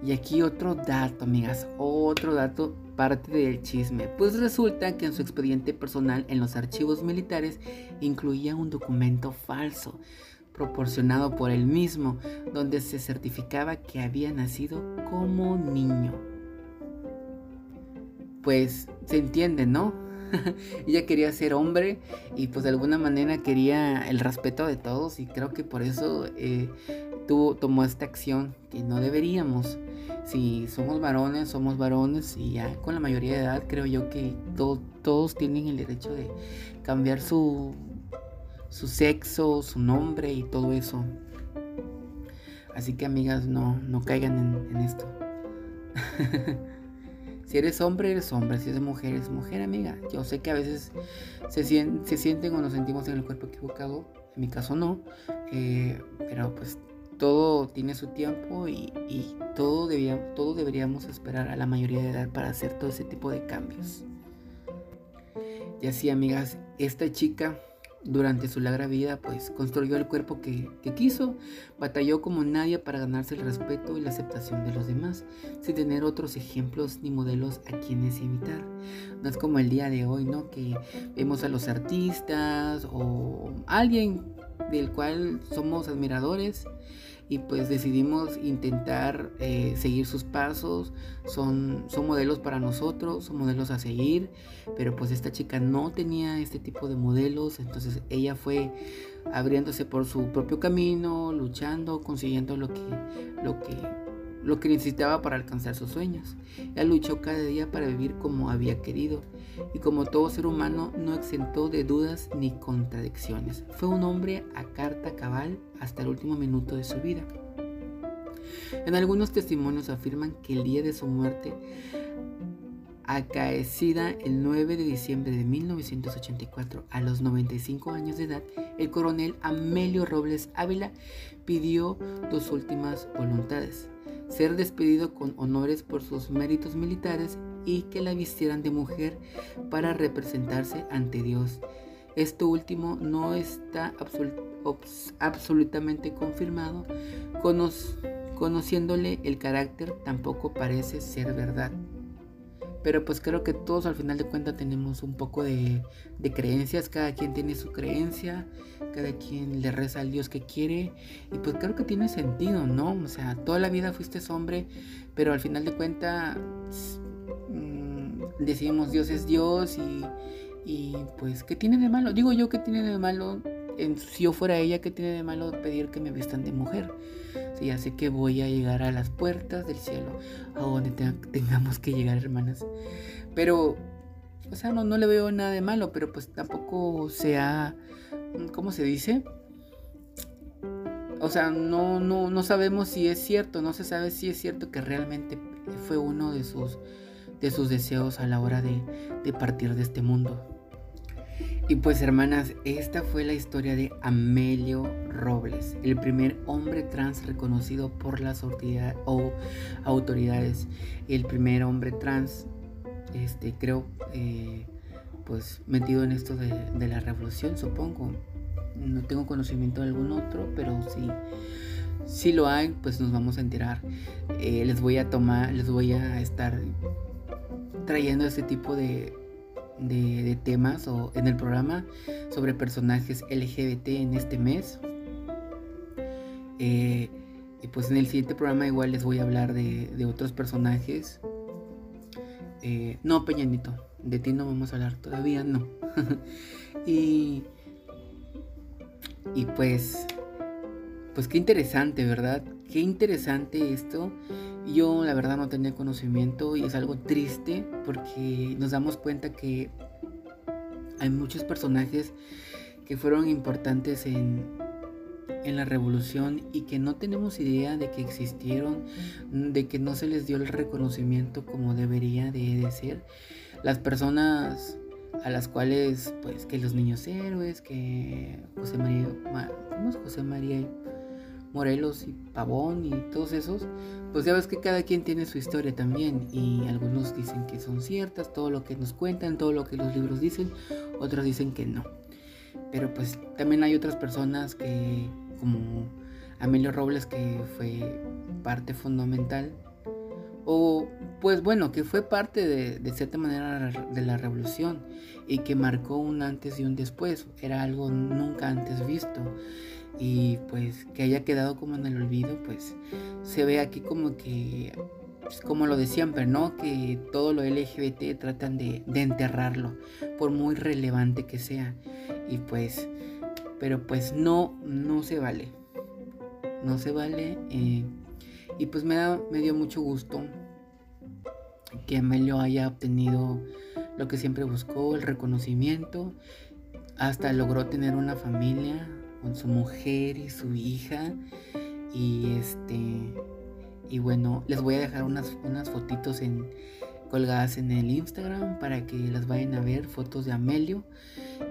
[0.05, 4.07] Y aquí otro dato, amigas, otro dato parte del chisme.
[4.19, 7.59] Pues resulta que en su expediente personal en los archivos militares
[8.01, 9.99] incluía un documento falso
[10.53, 12.19] proporcionado por él mismo,
[12.53, 16.13] donde se certificaba que había nacido como niño.
[18.43, 19.95] Pues se entiende, ¿no?
[20.87, 21.99] Ella quería ser hombre
[22.37, 26.27] y pues de alguna manera quería el respeto de todos y creo que por eso
[26.37, 26.69] eh,
[27.27, 29.79] tuvo, tomó esta acción que no deberíamos.
[30.25, 34.37] Si somos varones, somos varones y ya con la mayoría de edad creo yo que
[35.03, 36.31] todos tienen el derecho de
[36.83, 37.75] cambiar su,
[38.69, 41.05] su sexo, su nombre y todo eso.
[42.75, 45.07] Así que amigas, no, no caigan en, esto.
[47.47, 48.59] si eres hombre, eres hombre.
[48.59, 49.97] Si eres mujer, eres mujer, amiga.
[50.13, 50.91] Yo sé que a veces
[51.49, 54.09] se, se sienten o nos sentimos en el cuerpo equivocado.
[54.35, 55.01] En mi caso no.
[55.53, 56.79] Eh, pero pues
[57.19, 58.93] todo tiene su tiempo y,
[59.57, 63.31] todo, debía, todo deberíamos esperar a la mayoría de edad para hacer todo ese tipo
[63.31, 64.05] de cambios.
[65.81, 67.59] Y así, amigas, esta chica
[68.05, 71.37] durante su larga vida, pues construyó el cuerpo que, quiso,
[71.79, 75.25] batalló como nadie para ganarse el respeto y la aceptación de los demás,
[75.63, 78.63] sin tener otros ejemplos ni modelos a quienes imitar.
[79.23, 80.51] No es como el día de hoy, ¿no?
[80.51, 80.77] Que
[81.17, 84.23] vemos a los artistas o alguien
[84.71, 86.67] del cual somos admiradores
[87.29, 90.93] y pues decidimos intentar eh, seguir sus pasos,
[91.25, 94.31] son, son modelos para nosotros, son modelos a seguir,
[94.77, 98.73] pero pues esta chica no tenía este tipo de modelos, entonces ella fue
[99.33, 102.83] abriéndose por su propio camino, luchando, consiguiendo lo que,
[103.43, 103.77] lo que
[104.45, 106.37] lo que necesitaba para alcanzar sus sueños.
[106.59, 109.23] Ella luchó cada día para vivir como había querido
[109.73, 113.65] y como todo ser humano no exentó de dudas ni contradicciones.
[113.71, 117.23] Fue un hombre a carta cabal hasta el último minuto de su vida.
[118.87, 121.55] En algunos testimonios afirman que el día de su muerte,
[123.05, 128.43] acaecida el 9 de diciembre de 1984 a los 95 años de edad,
[128.79, 130.93] el coronel Amelio Robles Ávila
[131.45, 131.99] pidió
[132.31, 133.89] dos últimas voluntades
[134.29, 139.19] ser despedido con honores por sus méritos militares y que la vistieran de mujer
[139.71, 141.61] para representarse ante Dios.
[142.17, 143.95] Esto último no está
[145.19, 146.87] absolutamente confirmado,
[148.37, 151.73] conociéndole el carácter tampoco parece ser verdad.
[152.85, 155.83] Pero pues creo que todos al final de cuentas tenemos un poco de,
[156.35, 158.47] creencias, cada quien tiene su creencia,
[158.95, 160.93] cada quien le reza al Dios que quiere
[161.33, 162.93] y pues creo que tiene sentido, ¿no?
[163.03, 164.67] O sea, toda la vida fuiste hombre,
[165.15, 166.37] pero al final de cuentas
[167.49, 170.05] mm, decimos Dios es Dios y,
[170.67, 172.13] y pues ¿qué tiene de malo?
[172.13, 173.41] Digo yo, ¿qué tiene de malo?
[173.77, 176.93] Si yo fuera ella, ¿qué tiene de malo pedir que me vistan de mujer?
[177.59, 180.19] Si ya sé que voy a llegar a las puertas del cielo,
[180.55, 182.65] a donde tengamos que llegar, hermanas.
[183.35, 183.77] Pero,
[184.51, 187.75] o sea, no, no le veo nada de malo, pero pues tampoco sea,
[188.53, 189.25] ¿cómo se dice?
[191.21, 194.71] O sea, no, no, no sabemos si es cierto, no se sabe si es cierto
[194.71, 195.39] que realmente
[195.87, 196.79] fue uno de sus,
[197.41, 198.83] de sus deseos a la hora de,
[199.25, 200.54] de partir de este mundo.
[201.67, 207.89] Y pues hermanas, esta fue la historia de Amelio Robles, el primer hombre trans reconocido
[207.89, 208.45] por las
[209.85, 210.69] autoridades,
[211.09, 212.45] el primer hombre trans,
[213.15, 214.67] este, creo, eh,
[215.25, 216.51] pues metido en esto de,
[216.87, 218.13] la revolución, supongo.
[218.77, 221.09] No tengo conocimiento de algún otro, pero sí,
[222.05, 223.81] si lo hay, pues nos vamos a enterar.
[224.39, 226.61] Eh, les voy a tomar, les voy a estar
[227.87, 229.24] trayendo este tipo de
[229.79, 231.85] de, temas o en el programa
[232.31, 234.79] sobre personajes LGBT en este mes.
[236.59, 237.11] Eh,
[237.63, 241.21] y pues en el siguiente programa igual les voy a hablar de, otros personajes.
[242.63, 245.67] Eh, no, Peñanito, de ti no vamos a hablar todavía, no.
[246.87, 247.43] y,
[249.35, 250.07] y pues,
[251.15, 252.43] pues qué interesante, ¿verdad?
[252.75, 254.11] Qué interesante esto.
[254.67, 259.71] Yo la verdad no tenía conocimiento y es algo triste porque nos damos cuenta que
[260.99, 262.13] hay muchos personajes
[262.85, 264.43] que fueron importantes en,
[265.45, 268.87] en la revolución y que no tenemos idea de que existieron,
[269.31, 273.05] de que no se les dio el reconocimiento como debería de, ser.
[273.63, 274.79] Las personas
[275.23, 279.07] a las cuales, pues, que los niños héroes, que José María,
[279.71, 280.69] ¿cómo es José María?
[281.55, 283.67] Morelos y Pavón y todos esos,
[284.13, 287.81] pues ya ves que cada quien tiene su historia también y algunos dicen que son
[287.81, 290.51] ciertas, todo lo que nos cuentan, todo lo que los libros dicen,
[290.99, 291.85] otros dicen que no.
[292.73, 295.07] Pero pues también hay otras personas que,
[295.39, 295.87] como
[296.41, 298.01] Amelio Robles, que fue
[298.43, 299.53] parte fundamental,
[300.45, 300.89] o
[301.21, 304.81] pues bueno, que fue parte de, de cierta manera de la revolución
[305.29, 309.21] y que marcó un antes y un después, era algo nunca antes visto
[309.99, 312.75] y pues que haya quedado como en el olvido, pues
[313.23, 314.73] se ve aquí como que,
[315.23, 316.57] pues, como lo de siempre, ¿no?
[316.57, 319.77] Que todo lo LGBT tratan de, enterrarlo,
[320.19, 321.75] por muy relevante que sea.
[322.29, 322.89] Y pues,
[323.59, 325.49] pero pues no, no se vale.
[326.65, 327.39] No se vale.
[327.51, 327.85] Eh,
[328.59, 330.25] y pues me, da, me dio mucho gusto
[331.87, 333.41] que Amelio haya obtenido
[333.97, 336.13] lo que siempre buscó, el reconocimiento.
[336.97, 338.89] Hasta logró tener una familia,
[339.25, 341.15] con su mujer y su hija.
[341.93, 343.15] Y este.
[343.89, 346.47] Y bueno, les voy a dejar unas, unas fotitos en,
[347.11, 350.85] colgadas en el Instagram para que las vayan a ver, fotos de Amelio.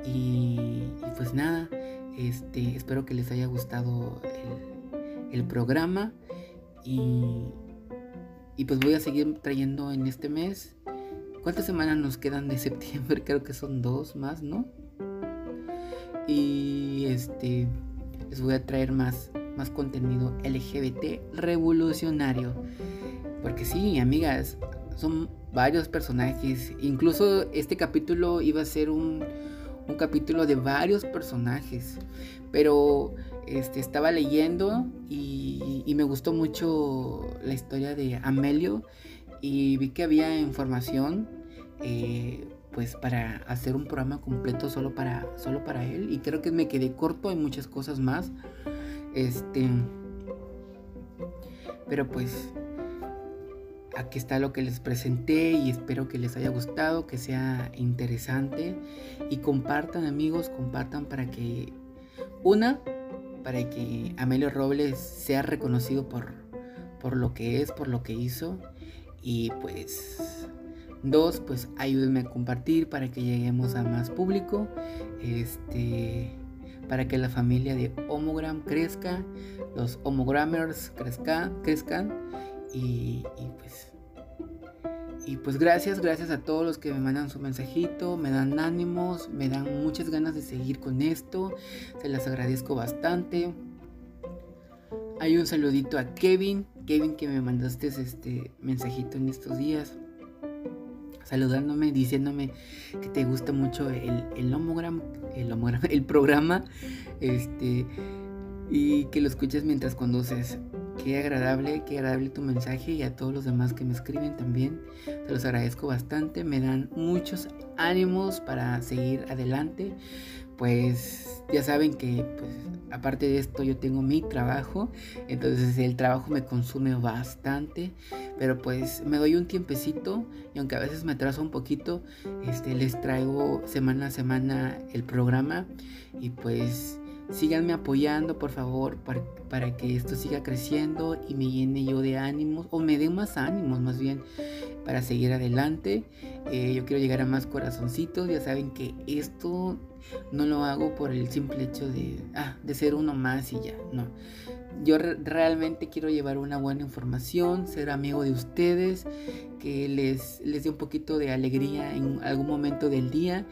[0.05, 0.83] Y,
[1.17, 1.69] pues nada,
[2.17, 4.21] este, espero que les haya gustado
[5.31, 6.13] el, el programa.
[6.85, 7.47] Y,
[8.55, 10.75] y pues voy a seguir trayendo en este mes.
[11.41, 13.21] ¿Cuántas semanas nos quedan de septiembre?
[13.25, 14.65] Creo que son dos más, ¿no?
[16.27, 17.67] Y este
[18.29, 22.53] les voy a traer más más contenido LGBT revolucionario.
[23.41, 24.57] Porque sí, amigas,
[24.95, 26.73] son varios personajes.
[26.81, 29.23] Incluso este capítulo iba a ser un,
[29.87, 31.97] un capítulo de varios personajes.
[32.51, 33.15] Pero
[33.47, 38.83] este, estaba leyendo y, me gustó mucho la historia de Amelio.
[39.41, 41.27] Y vi que había información
[41.81, 46.11] eh, pues para hacer un programa completo solo para solo para él.
[46.11, 48.31] Y creo que me quedé corto hay muchas cosas más.
[49.13, 49.69] Este
[51.87, 52.49] pero pues
[53.95, 58.75] aquí está lo que les presenté y espero que les haya gustado que sea interesante.
[59.29, 61.71] Y compartan amigos compartan para que
[62.43, 62.79] una
[63.43, 66.33] para que Amelio Robles sea reconocido por
[66.99, 68.57] por lo que es por lo que hizo.
[69.21, 70.17] Y pues
[71.03, 74.69] Dos, pues ayúdenme a compartir para que lleguemos a más público.
[75.21, 76.31] Este,
[76.87, 79.21] para que la familia de Homogram crezca,
[79.75, 82.13] los Homogrammers crezca, crezcan.
[82.73, 83.23] Y,
[83.59, 83.91] pues.
[85.25, 89.29] Y pues gracias, gracias a todos los que me mandan su mensajito, me dan ánimos,
[89.29, 91.53] me dan muchas ganas de seguir con esto.
[92.01, 93.53] Se las agradezco bastante.
[95.19, 99.97] Hay un saludito a Kevin, Kevin que me mandaste este mensajito en estos días
[101.23, 102.51] saludándome, diciéndome
[103.01, 105.01] que te gusta mucho el, el homogram,
[105.35, 105.53] el
[105.89, 106.65] el programa,
[107.19, 107.85] este,
[108.69, 110.59] y que lo escuches mientras conduces.
[111.03, 114.81] Qué agradable, qué agradable tu mensaje y a todos los demás que me escriben también.
[115.05, 119.93] Te los agradezco bastante, me dan muchos ánimos para seguir adelante.
[120.63, 122.49] Pues ya saben que pues,
[122.89, 124.89] aparte de esto yo tengo mi trabajo,
[125.27, 127.91] entonces el trabajo me consume bastante,
[128.39, 130.23] pero pues me doy un tiempecito
[130.55, 132.01] y aunque a veces me atraso un poquito,
[132.47, 135.65] este, les traigo semana a semana el programa
[136.21, 136.97] y pues
[137.29, 138.95] síganme apoyando por favor
[139.49, 143.35] para, que esto siga creciendo y me llene yo de ánimos o me dé más
[143.35, 144.21] ánimos más bien
[144.85, 146.05] para seguir adelante.
[146.51, 149.77] Eh, yo quiero llegar a más corazoncitos, ya saben que esto
[150.31, 153.75] no lo hago por el simple hecho de, ah, de ser uno más y ya,
[153.91, 154.07] no.
[154.83, 159.05] Yo realmente quiero llevar una buena información, ser amigo de ustedes,
[159.59, 163.45] que les, les dé un poquito de alegría en algún momento del día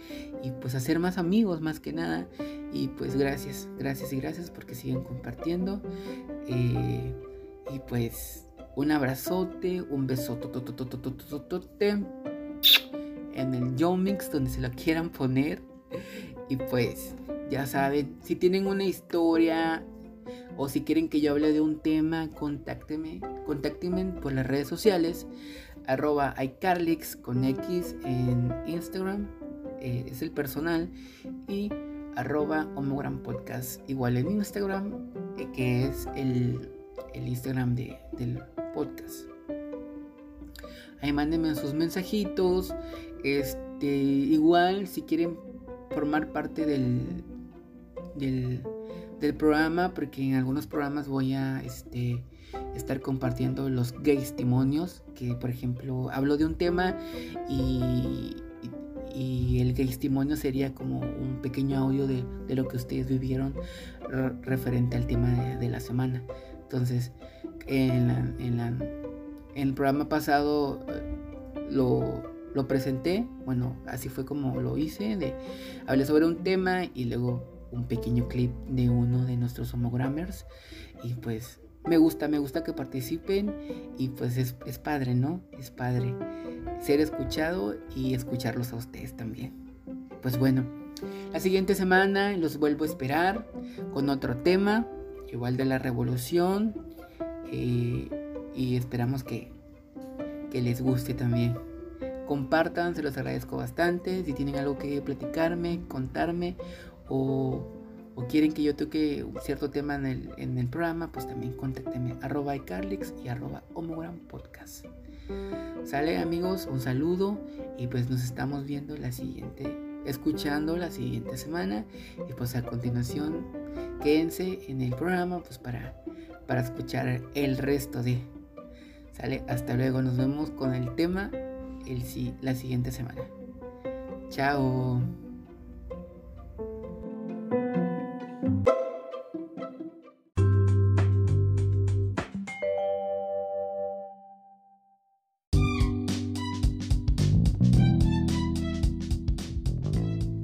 [0.44, 2.28] y pues hacer más amigos más que nada.
[2.74, 5.82] Y pues gracias, gracias y gracias porque siguen compartiendo.
[6.48, 7.14] Eh,
[7.74, 8.46] y pues
[8.76, 10.50] un abrazote, un besote
[13.34, 15.62] en el Yomix donde se lo quieran poner.
[16.52, 17.16] Y pues
[17.50, 19.86] ya saben, si tienen una historia
[20.58, 25.28] o si quieren que yo hable de un tema, contáctenme, contáctenme por las redes sociales,
[25.88, 29.30] arroba iCarlix con X en Instagram,
[29.80, 30.92] eh, es el personal,
[31.48, 31.70] y
[32.18, 36.70] arroba homogram podcast igual en Instagram, eh, que es el,
[37.16, 38.44] Instagram del
[38.74, 39.22] podcast.
[41.00, 42.76] Ahí mándenme sus mensajitos.
[43.24, 45.51] Este, igual si quieren
[45.94, 47.24] formar parte del,
[48.16, 52.24] del programa porque en algunos programas voy a este,
[52.76, 56.98] estar compartiendo los gay testimonios que por ejemplo hablo de un tema
[57.48, 58.36] y,
[59.16, 63.54] y, el gay testimonio sería como un pequeño audio de, de lo que ustedes vivieron
[64.42, 66.24] referente al tema de, la semana.
[66.64, 67.12] Entonces
[67.68, 68.80] en, en,
[69.56, 71.16] el programa pasado eh,
[71.70, 72.24] lo,
[72.54, 75.34] lo presenté bueno así fue como lo hice de
[75.88, 80.46] hablé sobre un tema y luego un pequeño clip de uno de nuestros homogrammers.
[81.04, 83.54] Y pues me gusta, me gusta que participen
[83.98, 85.42] y pues es, padre, ¿no?
[85.58, 86.14] Es padre
[86.80, 89.54] ser escuchado y escucharlos a ustedes también.
[90.22, 90.66] Pues bueno,
[91.32, 93.48] la siguiente semana los vuelvo a esperar
[93.94, 94.88] con otro tema,
[95.32, 96.76] igual de la revolución.
[97.52, 98.10] Eh,
[98.54, 99.52] y esperamos que,
[100.52, 101.58] que les guste también.
[102.32, 104.24] Compartan, se los agradezco bastante.
[104.24, 106.56] Si tienen algo que platicarme, contarme
[107.10, 107.68] o,
[108.30, 112.56] quieren que yo toque cierto tema en el, en el programa, pues también contáctenme arroba
[112.56, 114.86] iCarlix y arroba homogram podcast.
[115.84, 117.38] Sale amigos, un saludo
[117.78, 121.84] y pues nos estamos viendo la siguiente, escuchando la siguiente semana
[122.30, 123.46] y pues a continuación
[124.02, 126.02] quédense en el programa pues para,
[126.48, 128.22] para escuchar el resto de...
[129.12, 131.30] Sale, hasta luego, nos vemos con el tema
[131.86, 132.04] el,
[132.42, 133.22] la siguiente semana.
[134.30, 135.02] Chao.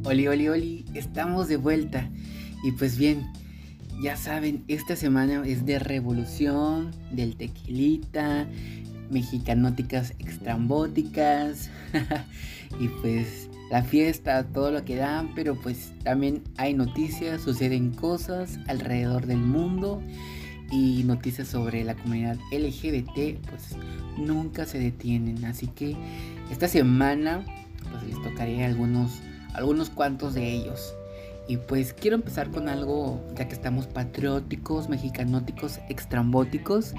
[0.07, 2.09] Oli, oli, oli, estamos de vuelta.
[2.63, 3.25] Y pues bien,
[4.01, 8.47] ya saben, esta semana es de revolución, del tequilita,
[9.09, 11.69] mexicanóticas extrambóticas.
[12.79, 18.59] y pues la fiesta, todo lo que dan, pero pues también hay noticias, suceden cosas
[18.67, 20.01] alrededor del mundo
[20.71, 23.75] y noticias sobre la comunidad LGBT, pues
[24.17, 25.45] nunca se detienen.
[25.45, 25.95] Así que
[26.51, 27.43] esta semana
[27.91, 29.21] pues les tocaré algunos
[29.57, 30.95] algunos cuantos de ellos.
[31.47, 36.93] Y pues quiero empezar con algo, ya que estamos patrióticos, mexicanóticos, extrambóticos.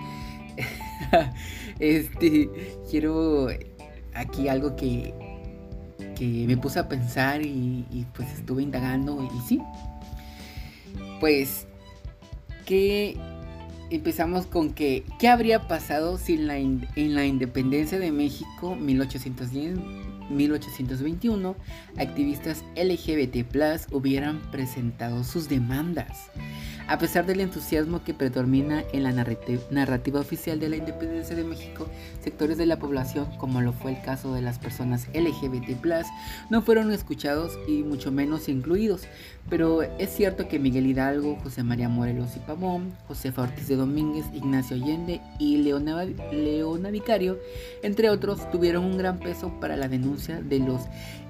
[1.78, 2.50] este,
[2.90, 3.48] quiero
[4.14, 5.14] aquí algo que,
[6.16, 9.60] que me puse a pensar y, pues estuve indagando y, sí.
[11.20, 11.66] Pues,
[12.64, 13.16] que
[13.90, 19.78] empezamos con que, ¿qué habría pasado si en la, en la independencia de México, 1810,
[20.30, 21.56] 1821,
[21.96, 23.46] activistas LGBT
[23.90, 26.30] hubieran presentado sus demandas.
[26.88, 31.86] A pesar del entusiasmo que predomina en la narrativa oficial de la independencia de México,
[32.24, 36.06] sectores de la población, como lo fue el caso de las personas LGBT,
[36.48, 39.02] no fueron escuchados y mucho menos incluidos.
[39.50, 44.24] Pero es cierto que Miguel Hidalgo, José María Morelos y Pavón, José Ortiz de Domínguez,
[44.32, 47.38] Ignacio Allende y Leona, Leona Vicario,
[47.82, 50.80] entre otros, tuvieron un gran peso para la denuncia de los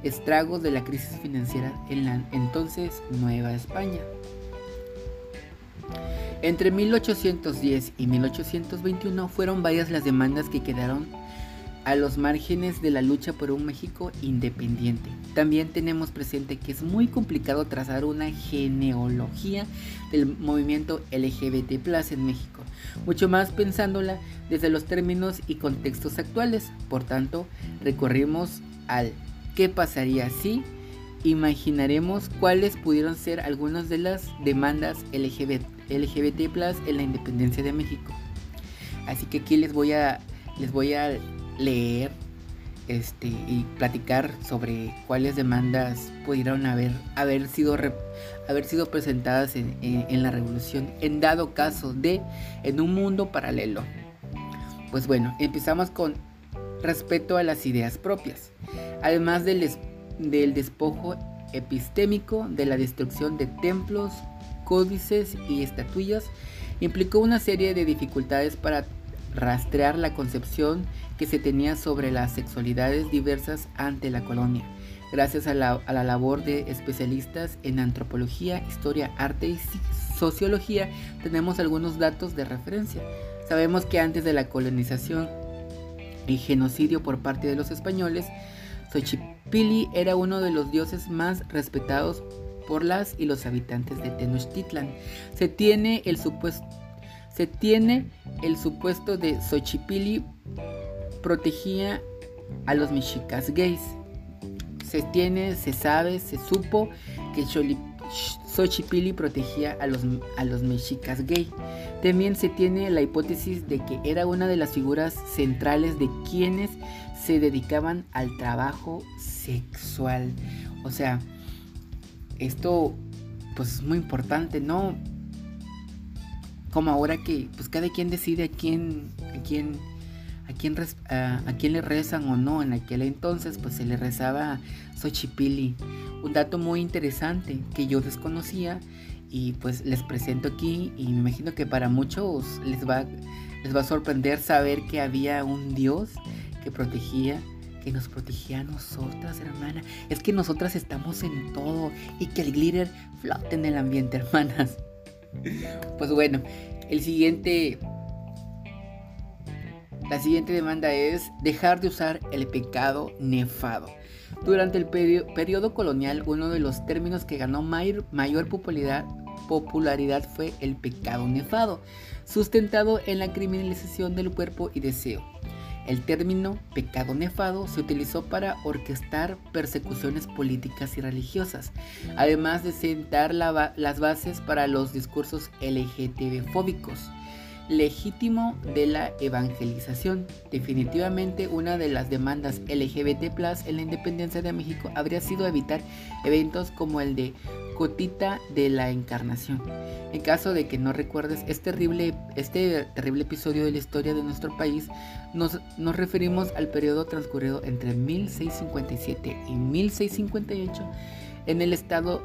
[0.05, 3.99] estragos de la crisis financiera en la entonces Nueva España.
[6.43, 11.07] Entre 1810 y 1821 fueron varias las demandas que quedaron
[11.89, 15.09] a los márgenes de la lucha por un México independiente.
[15.35, 19.65] También tenemos presente que es muy complicado trazar una genealogía
[20.13, 21.73] del movimiento LGBT
[22.11, 22.63] en México,
[23.07, 24.19] mucho más pensándola
[24.51, 26.71] desde los términos y contextos actuales.
[26.91, 27.47] Por tanto,
[27.83, 29.13] recorrimos al
[29.55, 30.63] ¿qué pasaría si?
[31.25, 38.13] Imaginaremos cuáles pudieron ser algunas de las demandas LGBT, en la independencia de México.
[39.07, 40.21] Así que aquí les voy a,
[40.59, 41.19] les voy a
[41.59, 42.11] leer
[42.89, 47.77] este, y platicar sobre cuáles demandas pudieron haber, haber, sido,
[48.49, 52.23] haber sido presentadas en, en, la revolución en dado caso de
[52.63, 53.83] en un mundo paralelo.
[54.91, 56.15] Pues bueno, empezamos con
[56.83, 58.53] respeto a las ideas propias,
[59.03, 59.69] además del,
[60.19, 61.17] del despojo
[61.53, 64.13] epistémico de la destrucción de templos,
[64.69, 66.25] códices y estatuillas,
[66.81, 68.85] implicó una serie de dificultades para
[69.35, 70.85] rastrear la concepción
[71.17, 74.65] que se tenía sobre las sexualidades diversas ante la colonia.
[75.11, 79.59] Gracias a la, labor de especialistas en antropología, historia, arte y
[80.19, 80.91] sociología,
[81.23, 83.03] tenemos algunos datos de referencia.
[83.49, 85.31] Sabemos que antes de la colonización
[86.27, 88.27] y genocidio por parte de los españoles,
[88.93, 92.23] Xochipilli era uno de los dioses más respetados
[92.69, 94.95] por las y los habitantes de Tenochtitlan.
[95.35, 96.65] Se tiene el supuesto
[97.35, 98.07] se tiene
[98.43, 100.25] el supuesto de Xochipilli
[101.23, 102.03] protegía
[102.67, 103.81] a los mexicas gays.
[104.85, 106.89] Se tiene, se sabe, se supo
[107.37, 110.01] que Xochipilli protegía a los,
[110.37, 111.49] a los mexicas gay.
[112.03, 116.71] También se tiene la hipótesis de que era una de las figuras centrales de quienes
[117.25, 120.33] se dedicaban al trabajo sexual.
[120.83, 121.21] O sea,
[122.39, 122.95] esto
[123.57, 124.97] pues es muy importante, ¿no?
[126.71, 129.73] como ahora que pues cada quien decide a quién a quién
[130.49, 130.77] a quién,
[131.11, 132.63] a, quién le rezan o no.
[132.63, 134.61] En aquel entonces pues se le rezaba a
[134.97, 135.75] Xochipilli.
[136.23, 138.81] Un dato muy interesante que yo desconocía
[139.31, 143.05] y pues les presento aquí y me imagino que para muchos les va,
[143.63, 146.11] les va a sorprender saber que había un dios
[146.65, 147.41] que protegía
[147.89, 149.83] que nos protegía a nosotras, hermana.
[150.11, 152.91] Es que nosotras estamos en todo y que el glitter
[153.23, 154.77] flote en el ambiente, hermanas.
[155.97, 156.43] Pues bueno,
[156.91, 157.79] el siguiente.
[160.11, 163.89] La siguiente demanda es dejar de usar el pecado nefado.
[164.45, 169.07] Durante el periodo colonial, uno de los términos que ganó mayor, mayor popularidad,
[169.49, 171.81] popularidad fue el pecado nefado,
[172.25, 175.38] sustentado en la criminalización del cuerpo y deseo.
[175.89, 181.73] El término pecado nefado se utilizó para orquestar persecuciones políticas y religiosas,
[182.17, 187.11] además de sentar las bases para los discursos LGTB-fóbicos
[187.69, 190.27] legítimo de la evangelización.
[190.51, 193.23] Definitivamente una de las demandas LGBT
[193.67, 195.81] en la independencia de México habría sido evitar
[196.25, 197.35] eventos como el de
[197.77, 199.63] Cotita de la Encarnación.
[200.13, 204.23] En caso de que no recuerdes este terrible, este terrible episodio de la historia de
[204.23, 204.89] nuestro país,
[205.35, 210.91] nos, nos referimos al periodo transcurrido entre 1657 y 1658
[211.47, 212.23] en el estado,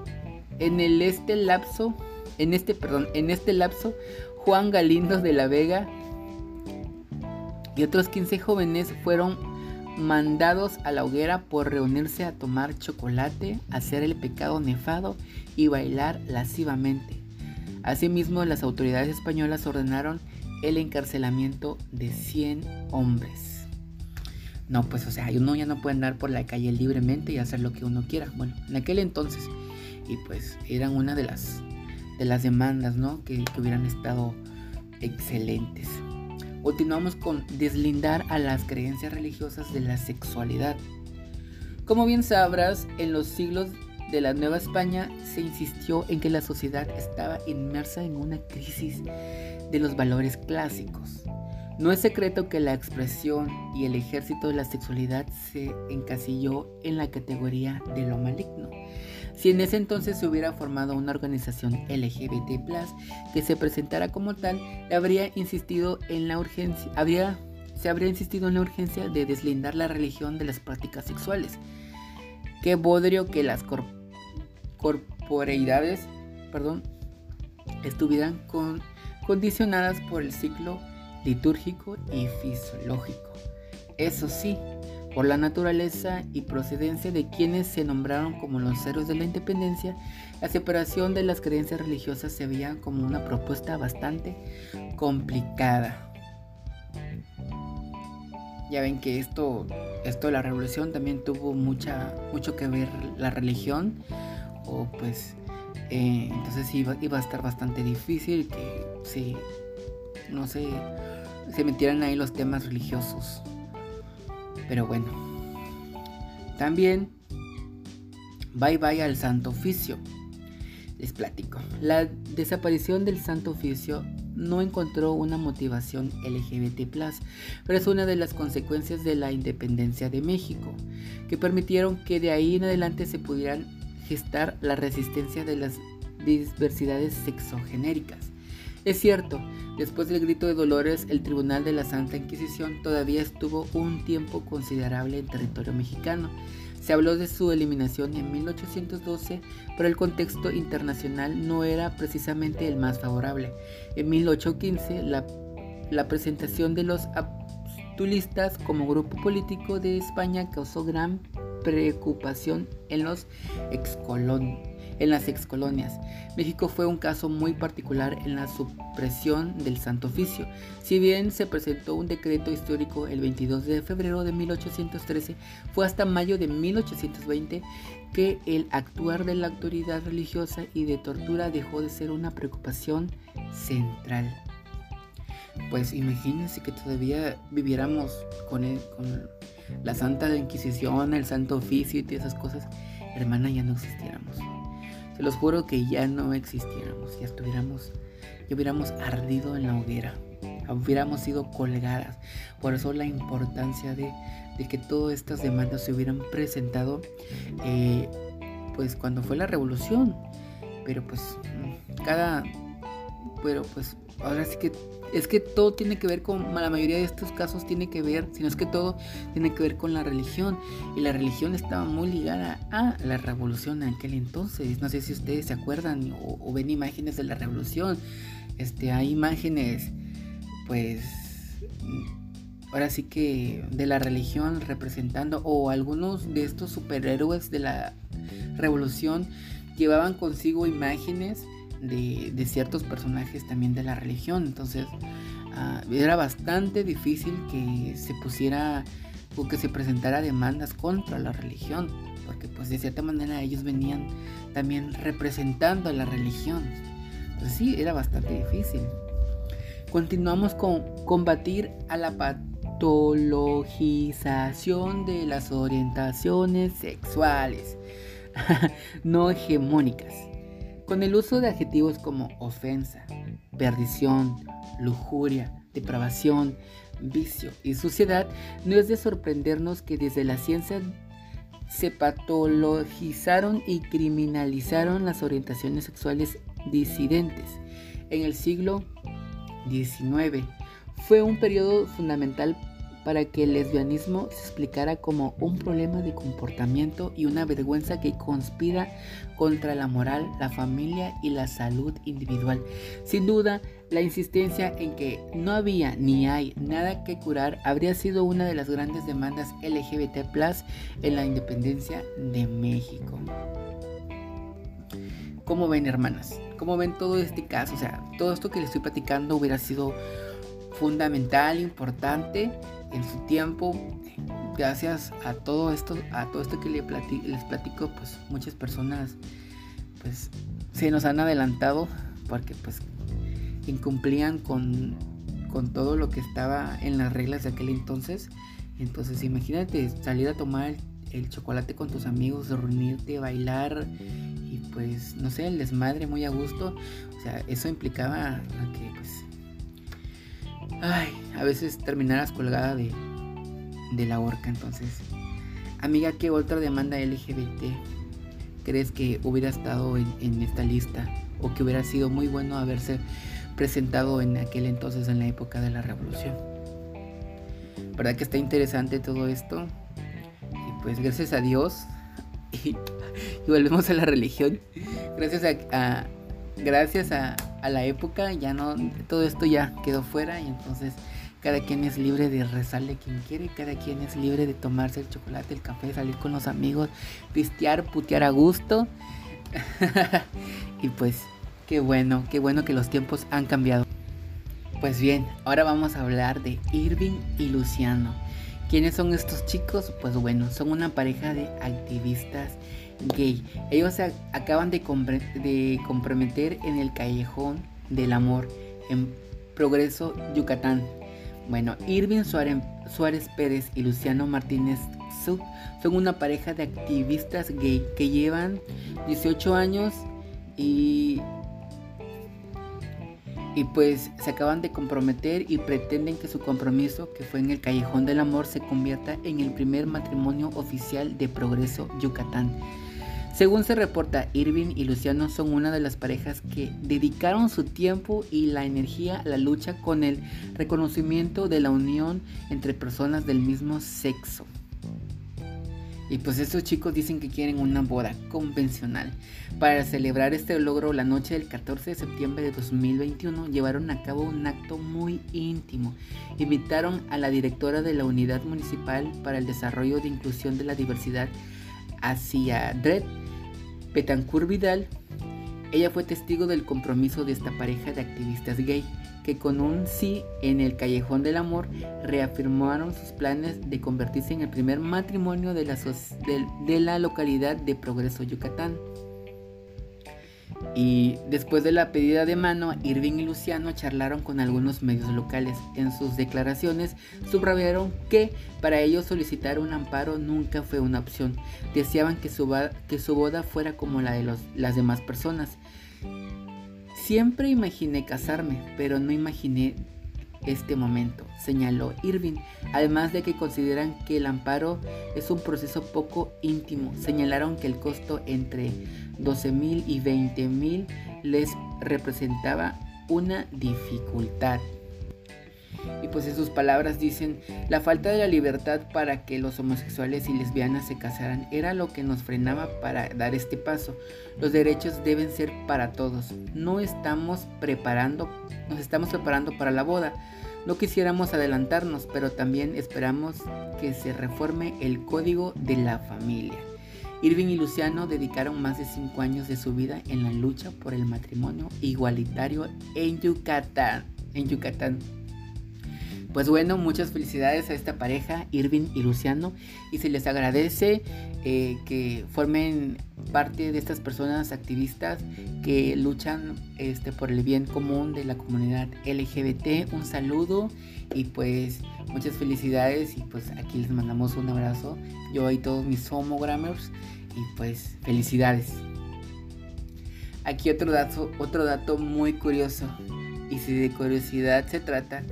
[0.59, 1.93] en el este lapso,
[2.37, 3.93] en este, perdón, en este lapso
[4.45, 5.87] Juan Galindo de la Vega
[7.77, 9.37] y otros 15 jóvenes fueron
[9.97, 15.15] mandados a la hoguera por reunirse a tomar chocolate, hacer el pecado nefado
[15.55, 17.23] y bailar lascivamente.
[17.83, 20.19] Asimismo, las autoridades españolas ordenaron
[20.61, 23.65] el encarcelamiento de 100 hombres.
[24.67, 27.61] No, pues o sea, uno ya no puede andar por la calle libremente y hacer
[27.61, 28.27] lo que uno quiera.
[28.35, 29.43] Bueno, en aquel entonces.
[30.09, 31.61] Y pues eran una de las
[32.17, 33.23] de las demandas, ¿no?
[33.23, 34.33] Que, hubieran estado
[35.01, 35.87] excelentes.
[36.61, 40.77] Continuamos con deslindar a las creencias religiosas de la sexualidad.
[41.85, 43.69] Como bien sabrás, en los siglos
[44.11, 49.03] de la Nueva España se insistió en que la sociedad estaba inmersa en una crisis
[49.03, 51.23] de los valores clásicos.
[51.79, 56.97] No es secreto que la expresión y el ejército de la sexualidad se encasilló en
[56.97, 58.69] la categoría de lo maligno.
[59.35, 62.61] Si en ese entonces se hubiera formado una organización LGBT
[63.33, 64.59] que se presentara como tal,
[64.93, 67.39] habría insistido en la urgencia, habría,
[67.75, 71.57] se habría insistido en la urgencia de deslindar la religión de las prácticas sexuales.
[72.61, 73.63] Qué bodrio que las
[74.77, 76.07] corporeidades
[76.53, 76.83] perdón,
[77.83, 78.81] estuvieran con,
[79.25, 80.79] condicionadas por el ciclo
[81.25, 83.33] litúrgico y fisiológico.
[83.97, 84.55] Eso sí,
[85.13, 89.95] por la naturaleza y procedencia de quienes se nombraron como los héroes de la independencia,
[90.41, 94.35] la separación de las creencias religiosas se veía como una propuesta bastante
[94.95, 96.11] complicada.
[98.71, 99.67] Ya ven que esto,
[100.03, 104.03] esto de la revolución también tuvo mucha, mucho que ver la religión,
[104.65, 105.35] o pues
[105.91, 108.83] eh, entonces iba, iba a estar bastante difícil que
[110.31, 110.65] no se
[111.63, 113.43] metieran ahí los temas religiosos.
[114.67, 115.05] Pero bueno.
[116.57, 117.09] También,
[118.53, 119.97] bye bye al Santo Oficio.
[120.99, 121.59] Les platico.
[121.81, 124.03] La desaparición del Santo Oficio
[124.35, 126.87] no encontró una motivación LGBT,
[127.65, 130.73] pero es una de las consecuencias de la independencia de México,
[131.27, 133.65] que permitieron que de ahí en adelante se pudieran
[134.07, 135.79] gestar la resistencia de las
[136.25, 138.32] diversidades sexogenéricas.
[138.85, 139.39] Es cierto,
[139.77, 144.41] después del grito de Dolores, el Tribunal de la Santa Inquisición todavía estuvo un tiempo
[144.41, 146.29] considerable en territorio mexicano.
[146.81, 149.39] Se habló de su eliminación en 1812,
[149.77, 153.53] pero el contexto internacional no era precisamente el más favorable.
[153.95, 161.21] En 1815, la, presentación de los abstulistas como grupo político de España causó gran
[161.63, 163.27] preocupación en los
[163.71, 165.99] excolonios en las excolonias.
[166.37, 170.47] México fue un caso muy particular en la supresión del Santo Oficio.
[170.81, 175.35] Si bien se presentó un decreto histórico el 22 de febrero de 1813,
[175.73, 177.61] fue hasta mayo de 1820
[178.13, 183.11] que el actuar de la autoridad religiosa y de tortura dejó de ser una preocupación
[183.53, 184.33] central.
[185.69, 188.11] Pues imagínense que todavía viviéramos
[188.49, 188.63] con,
[188.95, 189.29] con
[189.83, 192.67] la Santa Inquisición, el Santo Oficio y todas esas cosas,
[193.15, 194.37] hermana, ya no existiéramos.
[195.15, 197.91] Se los juro que ya no existiéramos, ya estuviéramos,
[198.49, 200.15] ya hubiéramos ardido en la hoguera,
[200.69, 202.17] hubiéramos sido colgadas.
[202.61, 204.11] Por eso la importancia de,
[204.67, 207.01] que todas estas demandas se hubieran presentado,
[207.63, 208.09] eh,
[208.75, 210.15] pues cuando fue la revolución.
[210.85, 211.37] Pero pues
[212.03, 212.43] cada,
[213.43, 214.71] pero pues ahora sí que
[215.13, 218.27] es que todo tiene que ver con, la mayoría de estos casos tiene que ver,
[218.33, 218.97] sino es que todo
[219.33, 220.57] tiene que ver con la religión.
[220.97, 224.81] Y la religión estaba muy ligada a la revolución en aquel entonces.
[224.81, 227.99] No sé si ustedes se acuerdan o, ven imágenes de la revolución.
[228.57, 229.91] Este, hay imágenes,
[230.65, 231.03] pues,
[232.71, 237.93] ahora sí que de la religión representando, o algunos de estos superhéroes de la
[238.57, 239.27] revolución
[239.77, 241.43] llevaban consigo imágenes
[241.83, 244.45] de, ciertos personajes también de la religión.
[244.45, 244.85] Entonces
[245.53, 248.83] ah, era bastante difícil que se pusiera
[249.35, 251.87] o que se presentara demandas contra la religión.
[252.25, 254.07] Porque pues de cierta manera ellos venían
[254.53, 256.63] también representando a la religión.
[257.33, 258.81] Entonces sí, era bastante difícil.
[259.91, 267.77] Continuamos con combatir a la patologización de las orientaciones sexuales
[269.03, 270.32] no hegemónicas
[270.93, 273.03] con el uso de adjetivos como ofensa,
[273.57, 274.45] perdición,
[274.79, 276.55] lujuria, depravación,
[277.01, 278.27] vicio y suciedad,
[278.63, 280.81] no es de sorprendernos que desde la ciencia
[281.67, 286.37] se patologizaron y criminalizaron las orientaciones sexuales
[286.71, 287.49] disidentes.
[288.11, 288.83] En el siglo
[289.71, 290.45] XIX
[291.07, 292.55] fue un periodo fundamental
[293.03, 298.17] para que el lesbianismo se explicara como un problema de comportamiento y una vergüenza que
[298.17, 298.89] conspira
[299.35, 302.61] contra la moral, la familia y la salud individual.
[303.03, 308.23] Sin duda, la insistencia en que no había ni hay nada que curar habría sido
[308.23, 310.25] una de las grandes demandas LGBT
[311.01, 313.19] en la independencia de México.
[315.45, 316.39] ¿Cómo ven, hermanas?
[316.57, 317.75] ¿Cómo ven todo este caso?
[317.75, 319.93] O sea, todo esto que les estoy platicando hubiera sido
[320.79, 322.51] fundamental, importante
[322.93, 323.75] en su tiempo,
[324.57, 329.15] gracias a todo esto, a todo esto que les platico, les platico, pues muchas personas
[330.01, 330.29] pues
[330.73, 331.87] se nos han adelantado
[332.27, 332.79] porque pues
[333.67, 334.95] incumplían con,
[335.51, 338.29] con todo lo que estaba en las reglas de aquel entonces.
[338.77, 340.75] Entonces imagínate salir a tomar
[341.11, 346.29] el, chocolate con tus amigos, reunirte, bailar y pues no sé, el desmadre muy a
[346.29, 346.75] gusto.
[347.17, 348.41] O sea, eso implicaba
[348.73, 349.22] que pues
[350.83, 352.91] ay, a veces terminarás colgada de,
[353.93, 354.49] de la horca.
[354.49, 354.99] Entonces,
[355.79, 357.63] amiga, ¿qué otra demanda LGBT
[358.63, 361.07] crees que hubiera estado en, esta lista?
[361.39, 362.99] O que hubiera sido muy bueno haberse
[363.55, 366.35] presentado en aquel entonces, en la época de la revolución.
[367.95, 369.67] ¿Verdad que está interesante todo esto?
[370.51, 371.85] Y pues gracias a Dios.
[372.63, 372.75] Y,
[373.47, 374.59] volvemos a la religión.
[375.17, 376.05] Gracias a
[376.55, 378.75] gracias a, a la época ya no,
[379.07, 380.93] todo esto ya quedó fuera y entonces
[381.39, 385.09] cada quien es libre de rezarle quien quiere, cada quien es libre de tomarse el
[385.09, 386.89] chocolate, el café, salir con los amigos,
[387.33, 388.87] pistear, putear a gusto.
[390.81, 391.21] y pues,
[391.67, 393.85] qué bueno, qué bueno que los tiempos han cambiado.
[394.79, 398.13] Pues bien, ahora vamos a hablar de Irving y Luciano.
[398.69, 399.91] ¿Quiénes son estos chicos?
[400.01, 402.51] Pues bueno, son una pareja de activistas
[403.15, 403.43] gay.
[403.71, 407.57] Ellos se acaban de, comprometer en el callejón
[407.89, 408.47] del amor
[408.89, 409.13] en
[409.55, 410.83] Progreso, Yucatán.
[411.49, 414.79] Bueno, Irving Suárez, Pérez y Luciano Martínez
[415.23, 415.41] Sub
[415.81, 418.59] son una pareja de activistas gay que llevan
[419.07, 419.93] 18 años
[420.55, 421.21] y
[423.55, 427.61] y pues se acaban de comprometer y pretenden que su compromiso, que fue en el
[427.61, 432.51] Callejón del Amor, se convierta en el primer matrimonio oficial de Progreso Yucatán.
[433.33, 438.23] Según se reporta, Irving y Luciano son una de las parejas que dedicaron su tiempo
[438.29, 440.19] y la energía a la lucha con el
[440.53, 442.21] reconocimiento de la unión
[442.51, 444.45] entre personas del mismo sexo.
[446.11, 449.11] Y pues estos chicos dicen que quieren una boda convencional.
[449.57, 454.21] Para celebrar este logro, la noche del 14 de septiembre de 2021 llevaron a cabo
[454.21, 455.95] un acto muy íntimo.
[456.37, 460.75] Invitaron a la directora de la Unidad Municipal para el Desarrollo de Inclusión de la
[460.75, 461.29] Diversidad,
[462.01, 463.22] Asia Dredd,
[463.93, 464.87] Betancourt Vidal.
[465.71, 468.83] Ella fue testigo del compromiso de esta pareja de activistas gay
[469.23, 471.67] que con un sí en el Callejón del Amor
[472.03, 475.77] reafirmaron sus planes de convertirse en el primer matrimonio de la,
[476.67, 478.77] de, la localidad de Progreso, Yucatán.
[480.75, 485.57] Y después de la pedida de mano, Irving y Luciano charlaron con algunos medios locales.
[485.75, 486.95] En sus declaraciones
[487.29, 491.35] subrayaron que para ellos solicitar un amparo nunca fue una opción.
[491.75, 492.51] Deseaban que su,
[492.87, 495.57] que su boda fuera como la de los, las demás personas.
[496.95, 499.75] Siempre imaginé casarme, pero no imaginé
[500.45, 502.35] este momento, señaló Irving,
[502.73, 504.79] además de que consideran que el amparo
[505.15, 506.93] es un proceso poco íntimo.
[506.99, 508.71] Señalaron que el costo entre
[509.17, 510.87] 12 mil y 20 mil
[511.23, 511.49] les
[511.81, 514.59] representaba una dificultad.
[516.01, 520.29] Y pues en sus palabras dicen, la falta de la libertad para que los homosexuales
[520.29, 523.97] y lesbianas se casaran era lo que nos frenaba para dar este paso.
[524.39, 526.31] Los derechos deben ser para todos.
[526.53, 528.29] No estamos preparando,
[528.69, 530.13] nos estamos preparando para la boda.
[530.65, 533.35] No quisiéramos adelantarnos, pero también esperamos
[533.81, 536.72] que se reforme el código de la familia.
[537.23, 540.93] Irving y Luciano dedicaron más de cinco años de su vida en la lucha por
[540.93, 544.03] el matrimonio igualitario en Yucatán.
[544.33, 544.99] En Yucatán.
[546.33, 549.53] Pues bueno, muchas felicidades a esta pareja, Irving y Luciano,
[549.93, 551.03] y se les agradece
[551.45, 552.97] eh, que formen
[553.31, 555.19] parte de estas personas activistas
[555.63, 559.93] que luchan este, por el bien común de la comunidad LGBT.
[559.93, 560.69] Un saludo
[561.13, 564.97] y pues muchas felicidades y pues aquí les mandamos un abrazo,
[565.33, 566.91] yo y todos mis homogrammers
[567.35, 568.73] y pues felicidades.
[570.43, 572.85] Aquí otro dato, otro dato muy curioso
[573.49, 575.23] y si de curiosidad se trata,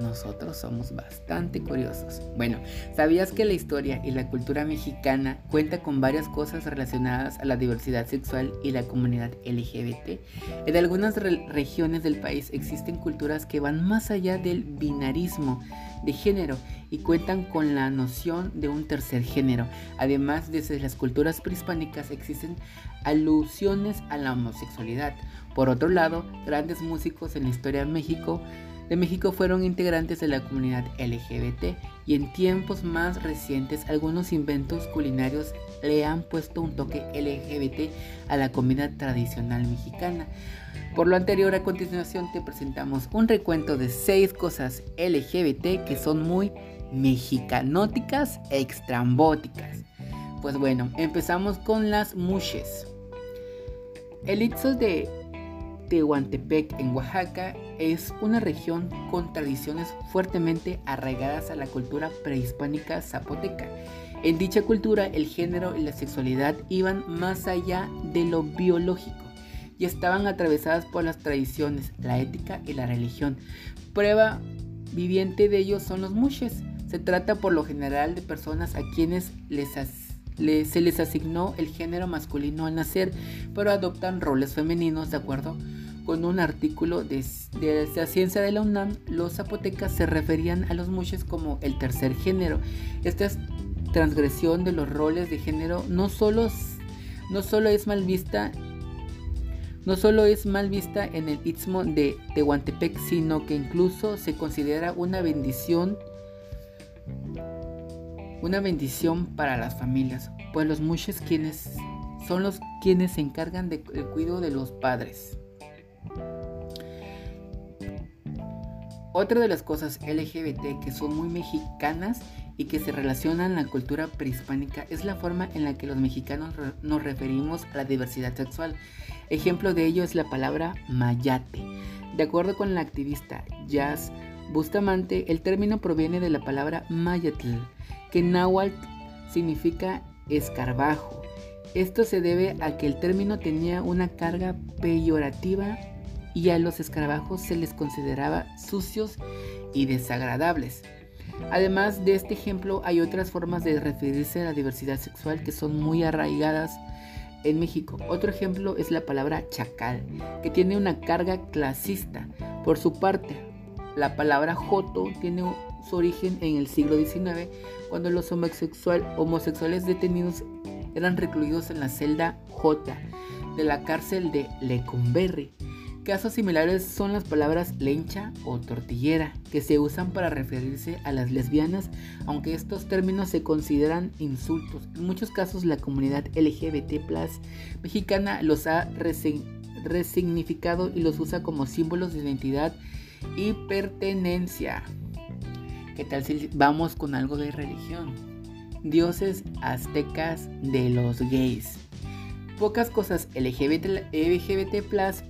[0.00, 2.22] nosotros somos bastante curiosos.
[2.36, 2.58] Bueno,
[2.96, 7.56] ¿sabías que la historia y la cultura mexicana cuenta con varias cosas relacionadas a la
[7.56, 10.20] diversidad sexual y la comunidad LGBT?
[10.66, 15.60] En algunas regiones del país existen culturas que van más allá del binarismo
[16.04, 16.56] de género
[16.90, 19.66] y cuentan con la noción de un tercer género.
[19.98, 22.56] Además, desde las culturas prehispánicas existen
[23.04, 25.14] alusiones a la homosexualidad.
[25.54, 28.40] Por otro lado, grandes músicos en la historia de México
[28.90, 31.76] de México fueron integrantes de la comunidad LGBT
[32.06, 37.92] y en tiempos más recientes algunos inventos culinarios le han puesto un toque LGBT
[38.28, 40.26] a la comida tradicional mexicana.
[40.96, 46.24] Por lo anterior, a continuación te presentamos un recuento de seis cosas LGBT que son
[46.24, 46.50] muy
[46.92, 49.84] mexicanóticas e extrambóticas.
[50.42, 52.88] Pues bueno, empezamos con las mushes.
[54.26, 55.08] El Ixos de
[55.88, 63.66] Tehuantepec en Oaxaca es una región con tradiciones fuertemente arraigadas a la cultura prehispánica zapoteca.
[64.22, 69.16] En dicha cultura el género y la sexualidad iban más allá de lo biológico
[69.78, 73.38] y estaban atravesadas por las tradiciones, la ética y la religión.
[73.94, 74.38] Prueba
[74.92, 76.62] viviente de ello son los mushes.
[76.90, 79.32] Se trata por lo general de personas a quienes
[80.36, 83.12] se les asignó el género masculino al nacer,
[83.54, 85.56] pero adoptan roles femeninos de acuerdo
[86.10, 87.24] con un artículo de,
[87.94, 92.16] la ciencia de la UNAM, los zapotecas se referían a los mushes como el tercer
[92.16, 92.58] género.
[93.04, 93.28] Esta
[93.92, 96.48] transgresión de los roles de género no solo,
[97.30, 98.50] no solo es mal vista
[99.86, 104.92] no solo es mal vista en el istmo de Tehuantepec, sino que incluso se considera
[104.92, 105.96] una bendición
[108.42, 111.76] una bendición para las familias, pues los mushes quienes
[112.26, 115.36] son los quienes se encargan del cuidado de los padres.
[119.12, 122.20] Otra de las cosas LGBT que son muy mexicanas
[122.56, 125.96] y que se relacionan a la cultura prehispánica es la forma en la que los
[125.96, 128.76] mexicanos nos referimos a la diversidad sexual.
[129.28, 131.60] Ejemplo de ello es la palabra mayate.
[132.16, 134.12] De acuerdo con la activista Jazz
[134.52, 137.54] Bustamante, el término proviene de la palabra mayatl,
[138.10, 138.74] que en náhuatl
[139.32, 141.22] significa escarbajo.
[141.74, 145.78] Esto se debe a que el término tenía una carga peyorativa
[146.34, 149.16] y a los escarabajos se les consideraba sucios
[149.74, 150.82] y desagradables.
[151.50, 155.80] Además de este ejemplo, hay otras formas de referirse a la diversidad sexual que son
[155.80, 156.78] muy arraigadas
[157.44, 157.96] en México.
[158.08, 160.02] Otro ejemplo es la palabra chacal,
[160.42, 162.28] que tiene una carga clasista.
[162.64, 163.36] Por su parte,
[163.96, 165.42] la palabra joto tiene
[165.88, 167.48] su origen en el siglo XIX,
[167.88, 170.44] cuando los homosexuales detenidos
[170.94, 172.96] eran recluidos en la celda J
[173.56, 175.54] de la cárcel de Lecumberri.
[176.04, 181.30] Casos similares son las palabras lencha o tortillera, que se usan para referirse a las
[181.30, 181.90] lesbianas,
[182.24, 184.88] aunque estos términos se consideran insultos.
[184.96, 187.02] En muchos casos la comunidad LGBT
[187.82, 188.88] mexicana los ha
[189.84, 192.74] resignificado y los usa como símbolos de identidad
[193.36, 194.82] y pertenencia.
[195.96, 198.14] ¿Qué tal si vamos con algo de religión?
[198.82, 201.89] Dioses aztecas de los gays.
[202.60, 204.04] Pocas cosas LGBT,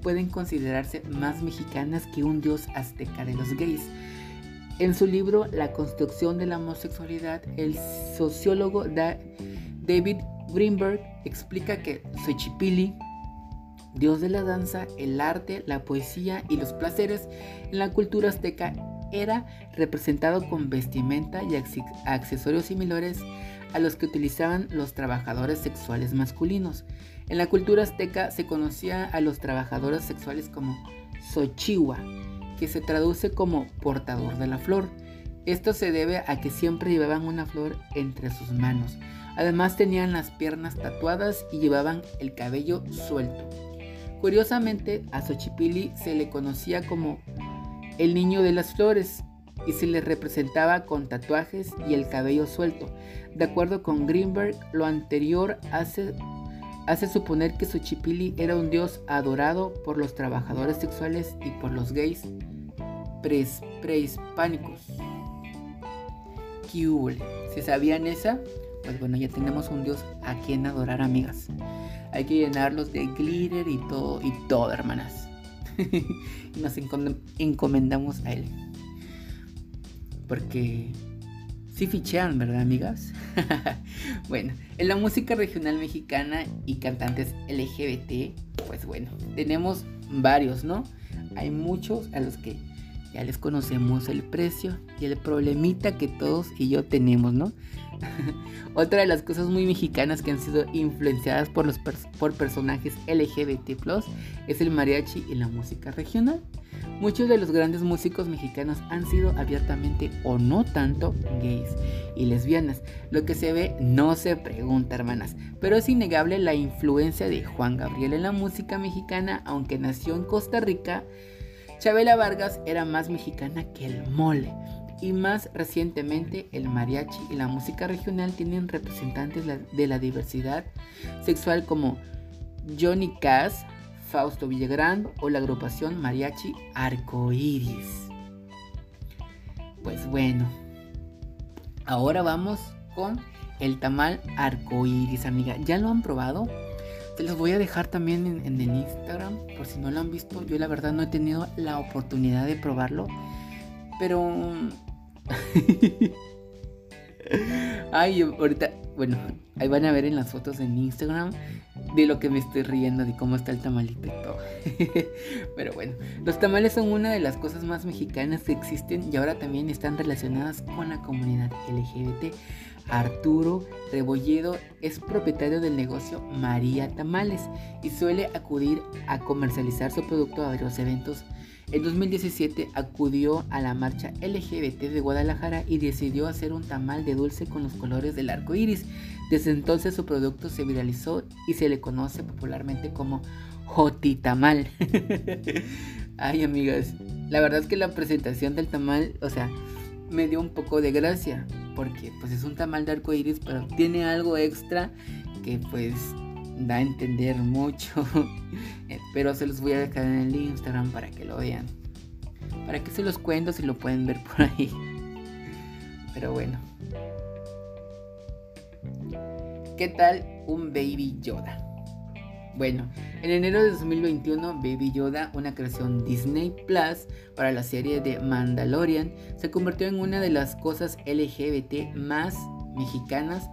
[0.03, 3.83] pueden considerarse más mexicanas que un dios azteca de los gays.
[4.81, 7.77] En su libro La construcción de la homosexualidad, el
[8.19, 10.17] sociólogo David
[10.53, 12.97] Greenberg explica que Xochipilli,
[13.95, 17.29] dios de la danza, el arte, la poesía y los placeres,
[17.71, 18.73] en la cultura azteca
[19.13, 21.55] era representado con vestimenta y
[22.07, 23.21] accesorios similares
[23.73, 26.85] a los que utilizaban los trabajadores sexuales masculinos.
[27.31, 30.77] En la cultura azteca se conocía a los trabajadores sexuales como
[31.33, 31.97] Xochihua,
[32.59, 34.89] que se traduce como portador de la flor.
[35.47, 38.99] Esto se debe a que siempre llevaban una flor entre sus manos.
[39.37, 43.49] Además tenían las piernas tatuadas y llevaban el cabello suelto.
[44.21, 47.21] Curiosamente, a Xochipilli se le conocía como
[47.99, 49.23] el niño de las flores
[49.69, 52.87] y se le representaba con tatuajes y el cabello suelto.
[53.37, 56.13] De acuerdo con Greenberg, lo anterior hace
[56.91, 61.93] hace suponer que Xochipilli era un dios adorado por los trabajadores sexuales y por los
[61.93, 62.23] gays
[63.81, 64.81] prehispánicos.
[66.73, 67.17] ¿Qué
[67.55, 68.41] Si sabían esa,
[68.83, 71.47] pues bueno, ya tenemos un dios a quien adorar, amigas.
[72.13, 75.29] Hay que llenarlos de glitter y todo, y todo, hermanas.
[75.79, 76.77] y nos
[77.39, 78.47] encomendamos a él.
[80.27, 80.91] Porque
[81.81, 83.15] sí fichean, ¿verdad, amigas?
[84.29, 90.85] bueno, en la música regional mexicana y cantantes LGBT, pues bueno, tenemos varios, ¿no?
[91.37, 92.59] Hay muchos a los que
[93.15, 97.51] ya les conocemos el precio y el problemita que todos y yo tenemos, ¿no?
[98.75, 101.79] Otra de las cosas muy mexicanas que han sido influenciadas por, los
[102.19, 103.71] por personajes LGBT
[104.49, 106.43] es el mariachi y la música regional.
[107.01, 111.71] Muchos de los grandes músicos mexicanos han sido abiertamente o no tanto gays
[112.15, 112.83] y lesbianas.
[113.11, 117.79] Lo que se ve no se pregunta, hermanas, pero es innegable la influencia de Juan
[117.79, 121.03] Gabriel en la música mexicana, aunque nació en Costa Rica.
[121.79, 124.53] Chabela Vargas era más mexicana que el mole.
[125.01, 130.67] Y más recientemente, el mariachi y la música regional tienen representantes de la diversidad
[131.25, 131.97] sexual como
[132.79, 133.65] Johnny Cass,
[134.11, 138.09] Fausto Villagrán o la agrupación Mariachi Arcoiris.
[139.83, 140.47] Pues bueno,
[141.87, 142.61] ahora vamos
[142.95, 143.21] con
[143.61, 145.57] el tamal arcoiris, amiga.
[145.65, 146.49] ¿Ya lo han probado?
[147.17, 150.11] Se los voy a dejar también en, en, el Instagram, por si no lo han
[150.11, 150.45] visto.
[150.45, 153.07] Yo la verdad no he tenido la oportunidad de probarlo,
[153.99, 154.31] pero...
[157.93, 159.17] Ay, ahorita, bueno,
[159.57, 161.31] ahí van a ver en las fotos en Instagram
[161.95, 164.37] de lo que me estoy riendo, de cómo está el tamalito y todo.
[165.57, 169.39] Pero bueno, los tamales son una de las cosas más mexicanas que existen y ahora
[169.39, 172.35] también están relacionadas con la comunidad LGBT.
[172.89, 177.43] Arturo Rebolledo es propietario del negocio María Tamales
[177.83, 181.25] y suele acudir a comercializar su producto a varios eventos
[181.73, 187.15] en 2017 acudió a la marcha LGBT de Guadalajara y decidió hacer un tamal de
[187.15, 188.85] dulce con los colores del arco iris.
[189.31, 193.23] Desde entonces su producto se viralizó y se le conoce popularmente como
[193.67, 194.69] Jotitamal.
[196.17, 196.95] Ay, amigas,
[197.29, 199.49] la verdad es que la presentación del tamal, o sea,
[200.11, 201.47] me dio un poco de gracia,
[201.77, 204.91] porque pues es un tamal de arco iris, pero tiene algo extra
[205.45, 205.95] que pues
[206.61, 208.07] da a entender mucho.
[209.15, 211.67] Pero se los voy a dejar en el Instagram para que lo vean.
[212.67, 214.71] Para que se los cuento si lo pueden ver por ahí.
[216.15, 216.59] Pero bueno.
[219.77, 221.67] ¿Qué tal un Baby Yoda?
[222.57, 222.91] Bueno,
[223.23, 229.15] en enero de 2021, Baby Yoda, una creación Disney Plus para la serie de Mandalorian,
[229.37, 232.37] se convirtió en una de las cosas LGBT más
[232.77, 233.49] mexicanas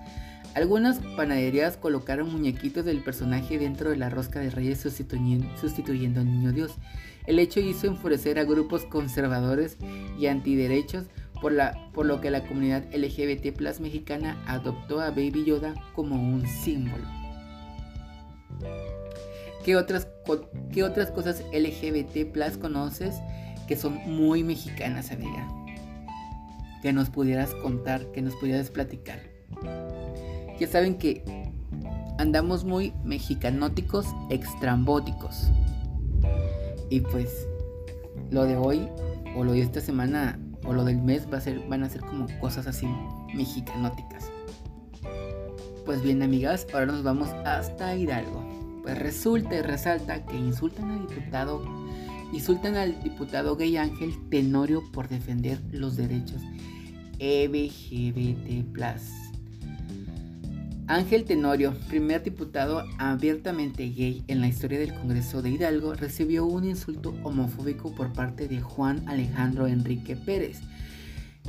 [0.56, 6.52] algunas panaderías colocaron muñequitos del personaje dentro de la rosca de reyes sustituyendo, al niño
[6.52, 6.76] Dios.
[7.26, 9.78] El hecho hizo enfurecer a grupos conservadores
[10.18, 11.06] y antiderechos,
[11.42, 11.54] por,
[11.94, 17.06] por lo que la comunidad LGBT plus mexicana adoptó a Baby Yoda como un símbolo.
[19.64, 20.08] ¿Qué otras,
[20.72, 23.16] qué otras cosas LGBT plus conoces
[23.68, 25.48] que son muy mexicanas, amiga?
[26.82, 29.20] Que nos pudieras contar, que nos pudieras platicar.
[30.60, 31.24] Ya saben que
[32.18, 35.52] andamos muy mexicanóticos, extrambóticos.
[36.90, 37.48] Y pues
[38.32, 38.88] lo de hoy
[39.36, 42.02] o lo de esta semana o lo del mes va a ser, van a ser
[42.02, 42.88] como cosas así
[43.34, 44.32] mexicanóticas.
[45.86, 48.44] Pues bien, amigas, ahora nos vamos hasta Hidalgo.
[48.84, 51.64] Pues resulta y resalta que insultan al diputado,
[52.34, 56.42] insultan al diputado gay Ángel Tenorio por defender los derechos
[57.20, 59.27] LGBT+.
[60.88, 66.64] Ángel Tenorio, primer diputado abiertamente gay en la historia del Congreso de Hidalgo, recibió un
[66.64, 70.62] insulto homofóbico por parte de Juan Alejandro Enrique Pérez,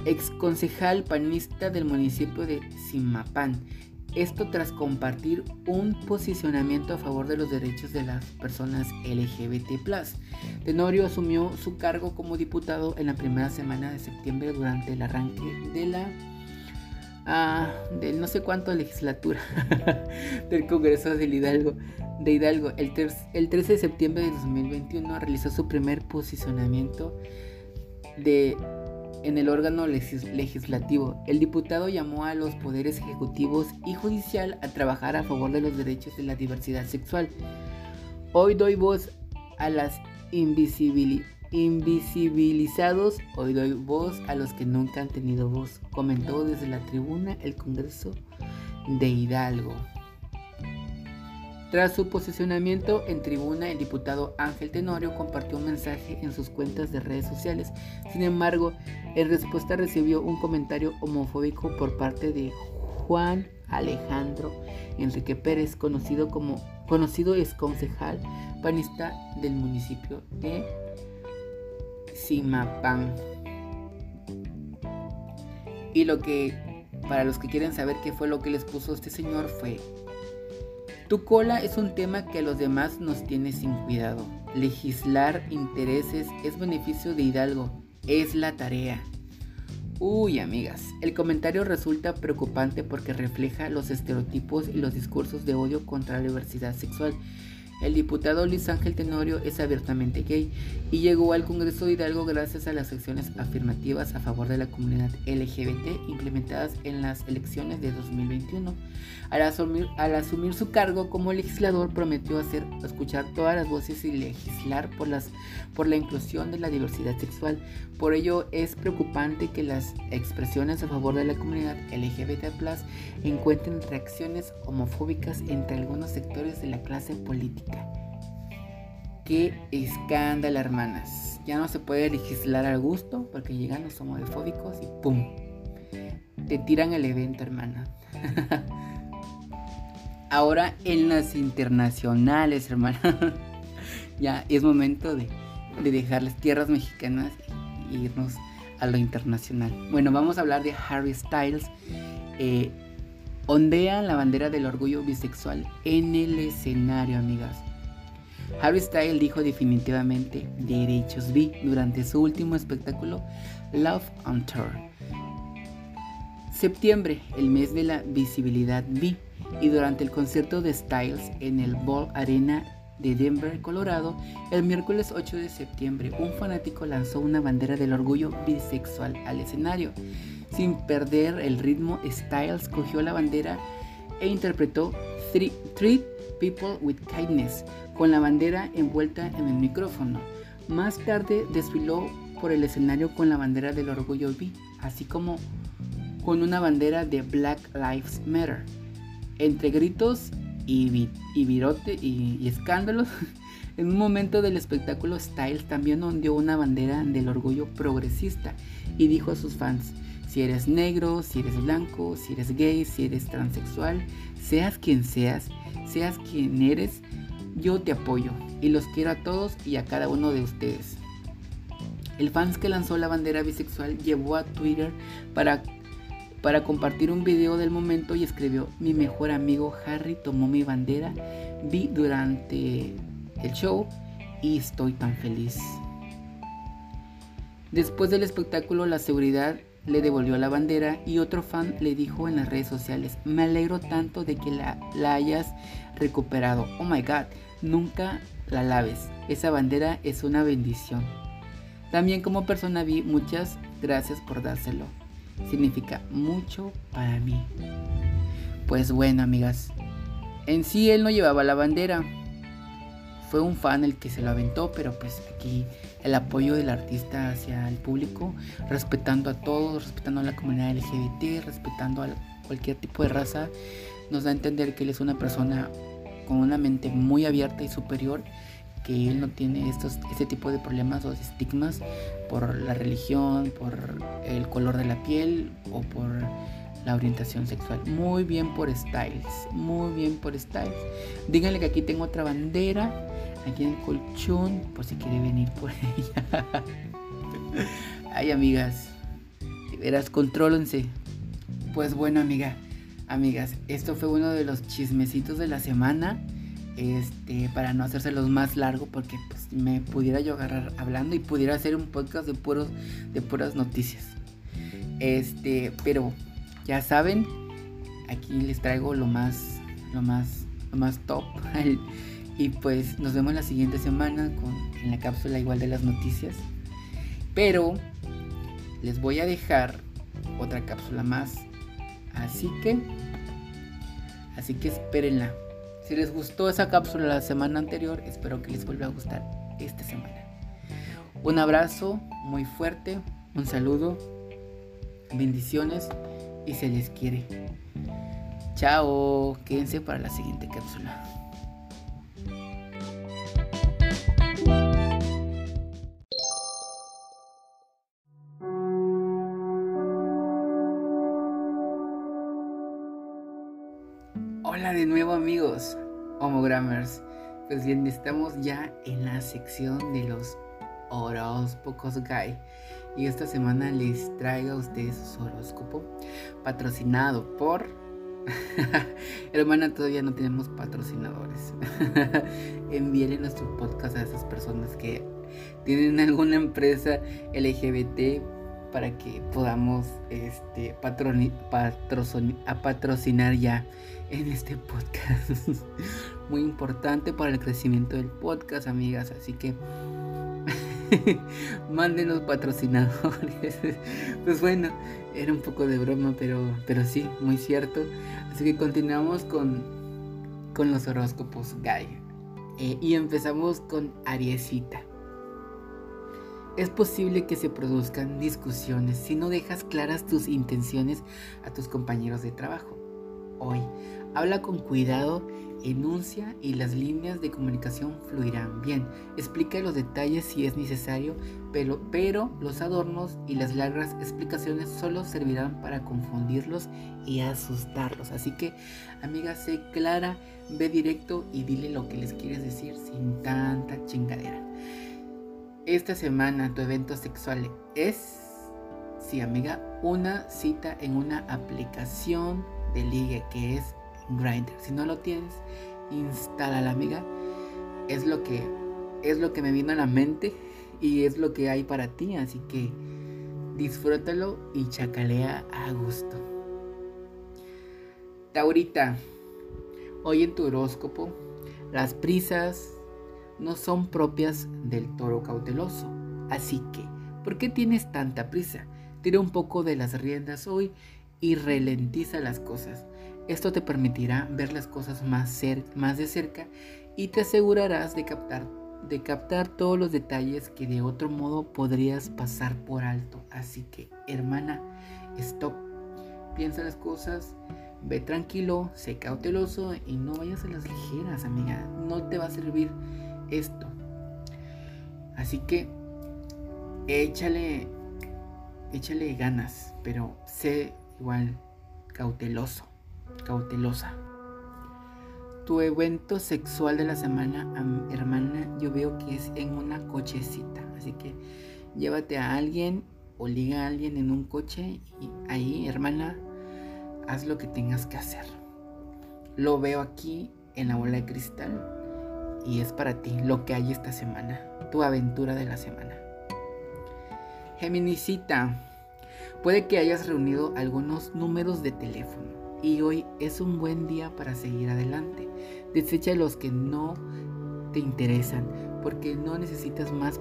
[0.05, 2.61] ex concejal panista del municipio de
[2.91, 3.65] Simapán.
[4.17, 9.71] Esto tras compartir un posicionamiento a favor de los derechos de las personas LGBT.
[10.65, 15.71] Tenorio asumió su cargo como diputado en la primera semana de septiembre durante el arranque
[15.73, 16.09] de la
[17.29, 19.41] de no sé cuánto legislatura
[20.51, 21.75] del Congreso de Hidalgo.
[22.21, 22.73] De Hidalgo.
[22.77, 22.93] El,
[23.35, 27.15] el 13 de septiembre de 2021 realizó su primer posicionamiento
[28.17, 28.57] de,
[29.23, 31.23] en el órgano legislativo.
[31.27, 35.77] El diputado llamó a los poderes ejecutivos y judicial a trabajar a favor de los
[35.77, 37.29] derechos de la diversidad sexual.
[38.33, 39.11] Hoy doy voz
[39.59, 40.01] a las
[40.33, 46.79] invisibilidades Invisibilizados, hoy doy voz a los que nunca han tenido voz, comentó desde la
[46.81, 48.13] tribuna el Congreso
[48.87, 49.73] de Hidalgo.
[51.71, 56.93] Tras su posicionamiento en tribuna, el diputado Ángel Tenorio compartió un mensaje en sus cuentas
[56.93, 57.73] de redes sociales.
[58.13, 58.75] Sin embargo,
[59.15, 62.53] en respuesta recibió un comentario homofóbico por parte de
[63.07, 64.53] Juan Alejandro
[64.99, 68.21] Enrique Pérez, conocido como conocido ex concejal
[68.63, 70.88] panista del municipio de
[72.27, 73.15] Simapán.
[75.95, 79.11] Y lo que, para los que quieren saber qué fue lo que les puso este
[79.11, 79.79] señor, fue:
[81.09, 84.27] Tu cola es un tema que a los demás nos tiene sin cuidado.
[84.55, 89.03] Legislar intereses es beneficio de Hidalgo, es la tarea.
[90.01, 95.85] Uy, amigas, el comentario resulta preocupante porque refleja los estereotipos y los discursos de odio
[95.85, 97.15] contra la diversidad sexual
[97.81, 100.51] el diputado Luis Ángel Tenorio es abiertamente gay
[100.91, 104.67] y llegó al Congreso de Hidalgo gracias a las acciones afirmativas a favor de la
[104.67, 108.75] comunidad LGBT implementadas en las elecciones de 2021.
[109.31, 115.09] Al asumir, su cargo como legislador prometió hacer escuchar todas las voces y legislar por,
[115.75, 117.59] por la inclusión de la diversidad sexual.
[117.99, 122.45] Por ello es preocupante que las expresiones a favor de la comunidad LGBT
[123.23, 127.68] encuentren reacciones homofóbicas entre algunos sectores de la clase política.
[129.25, 131.41] Qué escándalo, hermanas.
[131.45, 135.35] Ya no se puede legislar al gusto porque llegan los homofóbicos y ¡pum!
[136.47, 137.85] Te tiran el evento, hermana.
[140.31, 143.01] Ahora en las internacionales, hermana.
[144.21, 145.29] ya es momento de,
[145.83, 147.33] dejarles tierras mexicanas
[147.91, 148.35] e irnos
[148.81, 149.73] a lo internacional.
[149.91, 151.67] Bueno, vamos a hablar de Harry Styles.
[152.39, 152.71] Eh,
[153.49, 157.57] ondea la bandera del orgullo bisexual en el escenario, amigas.
[158.61, 163.23] Harry Styles dijo definitivamente derechos bi durante su último espectáculo
[163.73, 164.71] Love on Tour.
[166.53, 169.17] Septiembre, el mes de la visibilidad bi,
[169.63, 172.67] y durante el concierto de Styles en el Ball Arena
[172.99, 174.15] de Denver, Colorado,
[174.51, 179.93] el miércoles 8 de septiembre, un fanático lanzó una bandera del orgullo bisexual al escenario.
[180.51, 183.59] Sin perder el ritmo, Styles cogió la bandera
[184.21, 184.93] e interpretó
[185.33, 186.03] Treat
[186.41, 190.21] People with Kindness, con la bandera envuelta en el micrófono.
[190.69, 192.09] Más tarde desfiló
[192.41, 195.39] por el escenario con la bandera del orgullo bi, así como
[196.25, 198.65] con una bandera de Black Lives Matter.
[199.39, 200.31] Entre gritos
[200.67, 203.09] y, virote y, escándalos,
[203.77, 208.55] en un momento del espectáculo Styles también ondeó una bandera del orgullo progresista
[208.99, 209.93] y dijo a sus fans,
[210.29, 214.07] si eres negro, si eres blanco, si eres gay, si eres transexual,
[214.41, 215.49] seas quien seas,
[215.87, 217.01] seas quien eres,
[217.57, 220.97] yo te apoyo y los quiero a todos y a cada uno de ustedes.
[222.19, 224.93] El fans que lanzó la bandera bisexual llevó a Twitter
[225.35, 225.63] para,
[226.43, 231.15] para compartir un video del momento y escribió, mi mejor amigo Harry tomó mi bandera,
[231.65, 232.95] vi durante
[233.43, 233.87] el show
[234.43, 235.59] y estoy tan feliz.
[237.71, 239.57] Después del espectáculo, la seguridad
[239.89, 243.81] le devolvió la bandera y otro fan le dijo en las redes sociales, me alegro
[243.81, 245.53] tanto de que la, la hayas
[245.97, 246.67] recuperado.
[246.79, 247.27] Oh my god,
[247.63, 249.09] nunca la laves.
[249.29, 251.05] Esa bandera es una bendición.
[251.91, 254.85] También como persona vi muchas gracias por dárselo.
[255.51, 257.43] Significa mucho para mí.
[258.67, 259.71] Pues bueno, amigas.
[260.47, 262.03] En sí él no llevaba la bandera.
[263.31, 265.65] Fue un fan el que se lo aventó, pero pues aquí
[266.03, 268.35] el apoyo del artista hacia el público,
[268.69, 272.09] respetando a todos, respetando a la comunidad LGBT, respetando a
[272.47, 273.49] cualquier tipo de raza,
[274.11, 275.69] nos da a entender que él es una persona
[276.27, 278.23] con una mente muy abierta y superior
[278.85, 281.81] que él no tiene estos, este tipo de problemas o estigmas
[282.31, 286.09] por la religión, por el color de la piel o por
[286.87, 287.81] la orientación sexual.
[287.87, 290.75] Muy bien por Styles, muy bien por Styles.
[291.29, 293.07] Díganle que aquí tengo otra bandera,
[293.49, 296.47] aquí el colchón, por si quiere venir por ella.
[298.15, 298.89] Ay, amigas,
[299.79, 300.87] verás, contrólense.
[301.75, 302.57] Pues bueno, amiga,
[303.07, 306.19] amigas, esto fue uno de los chismecitos de la semana
[306.79, 311.55] este, para no hacérselos más largo, porque pues, me pudiera yo agarrar hablando y pudiera
[311.55, 312.69] hacer un podcast de puros,
[313.13, 314.05] de puras noticias.
[315.01, 316.13] Este, pero
[316.65, 317.27] ya saben,
[318.09, 319.61] aquí les traigo lo más,
[319.93, 321.25] lo más, lo más top.
[322.39, 326.37] y pues nos vemos la siguiente semana con, en la cápsula igual de las noticias.
[327.35, 327.75] Pero
[328.81, 329.75] les voy a dejar
[330.39, 331.35] otra cápsula más.
[332.15, 332.79] Así que,
[334.37, 335.35] así que espérenla.
[335.87, 339.23] Si les gustó esa cápsula la semana anterior, espero que les vuelva a gustar
[339.59, 340.15] esta semana.
[341.25, 343.01] Un abrazo muy fuerte,
[343.35, 343.99] un saludo,
[345.13, 345.89] bendiciones
[346.47, 347.25] y se les quiere.
[348.55, 351.18] Chao, quédense para la siguiente cápsula.
[364.59, 365.79] Hola de nuevo amigos,
[366.19, 367.01] homogrammers.
[367.47, 370.37] Pues bien, estamos ya en la sección de los
[370.91, 372.37] horóscopos gay.
[372.97, 375.85] Y esta semana les traigo a ustedes su horóscopo
[376.43, 377.69] patrocinado por...
[379.33, 381.55] Hermana, todavía no tenemos patrocinadores.
[382.73, 385.05] Envíenle nuestro podcast a esas personas que
[385.65, 386.99] tienen alguna empresa
[387.33, 388.38] LGBT
[388.73, 390.75] para que podamos este,
[392.47, 393.65] a patrocinar ya
[394.11, 395.49] en este podcast.
[396.31, 399.11] Muy importante para el crecimiento del podcast, amigas.
[399.11, 399.55] Así que
[401.71, 403.59] mándenos patrocinadores.
[404.25, 404.71] pues bueno,
[405.15, 407.83] era un poco de broma, pero, pero sí, muy cierto.
[408.33, 409.63] Así que continuamos con,
[410.55, 411.89] con los horóscopos Guy.
[412.59, 414.88] Eh, y empezamos con Ariesita.
[416.59, 421.05] Es posible que se produzcan discusiones si no dejas claras tus intenciones
[421.45, 422.77] a tus compañeros de trabajo.
[423.39, 423.61] Hoy,
[424.13, 425.25] habla con cuidado,
[425.63, 428.89] enuncia y las líneas de comunicación fluirán bien.
[429.17, 431.15] Explica los detalles si es necesario,
[431.53, 436.69] pero, pero los adornos y las largas explicaciones solo servirán para confundirlos
[437.07, 438.11] y asustarlos.
[438.11, 438.53] Así que,
[439.01, 440.19] amiga, sé clara,
[440.51, 444.43] ve directo y dile lo que les quieres decir sin tanta chingadera.
[445.69, 448.21] Esta semana tu evento sexual es,
[448.99, 452.43] sí amiga, una cita en una aplicación
[452.73, 453.75] de ligue que es
[454.19, 454.51] Grindr.
[454.63, 455.35] Si no lo tienes,
[455.91, 457.05] instala la amiga.
[457.87, 458.43] Es lo que
[459.03, 460.33] es lo que me vino a la mente
[460.81, 462.73] y es lo que hay para ti, así que
[463.59, 466.17] disfrútalo y chacalea a gusto.
[468.33, 468.97] Taurita,
[470.03, 471.11] hoy en tu horóscopo,
[471.73, 472.78] las prisas,
[473.39, 475.91] no son propias del toro cauteloso.
[476.31, 476.85] Así que,
[477.25, 478.67] ¿por qué tienes tanta prisa?
[479.03, 480.73] Tira un poco de las riendas hoy
[481.21, 482.85] y ralentiza las cosas.
[483.29, 485.43] Esto te permitirá ver las cosas más,
[485.75, 486.49] más de cerca
[486.97, 488.47] y te asegurarás de captar,
[488.89, 493.23] de captar todos los detalles que de otro modo podrías pasar por alto.
[493.31, 494.61] Así que, hermana,
[495.19, 495.53] stop.
[496.35, 497.37] Piensa las cosas,
[497.83, 501.67] ve tranquilo, sé cauteloso y no vayas a las ligeras, amiga.
[501.89, 502.71] No te va a servir
[503.31, 503.67] esto.
[505.17, 505.69] Así que
[506.87, 507.67] échale,
[508.73, 511.37] échale ganas, pero sé igual
[511.93, 512.65] cauteloso,
[513.25, 513.95] cautelosa.
[515.45, 517.47] Tu evento sexual de la semana,
[517.91, 520.63] hermana, yo veo que es en una cochecita.
[520.77, 521.15] Así que
[521.75, 522.85] llévate a alguien
[523.17, 526.17] o liga a alguien en un coche y ahí, hermana,
[527.09, 528.27] haz lo que tengas que hacer.
[529.37, 531.78] Lo veo aquí en la bola de cristal
[532.47, 534.41] y es para ti lo que hay esta semana,
[534.71, 535.95] tu aventura de la semana.
[537.59, 538.55] Geminicita,
[539.43, 544.35] puede que hayas reunido algunos números de teléfono y hoy es un buen día para
[544.35, 545.29] seguir adelante.
[545.75, 546.95] Desecha los que no
[547.73, 548.47] te interesan
[548.83, 550.21] porque no necesitas más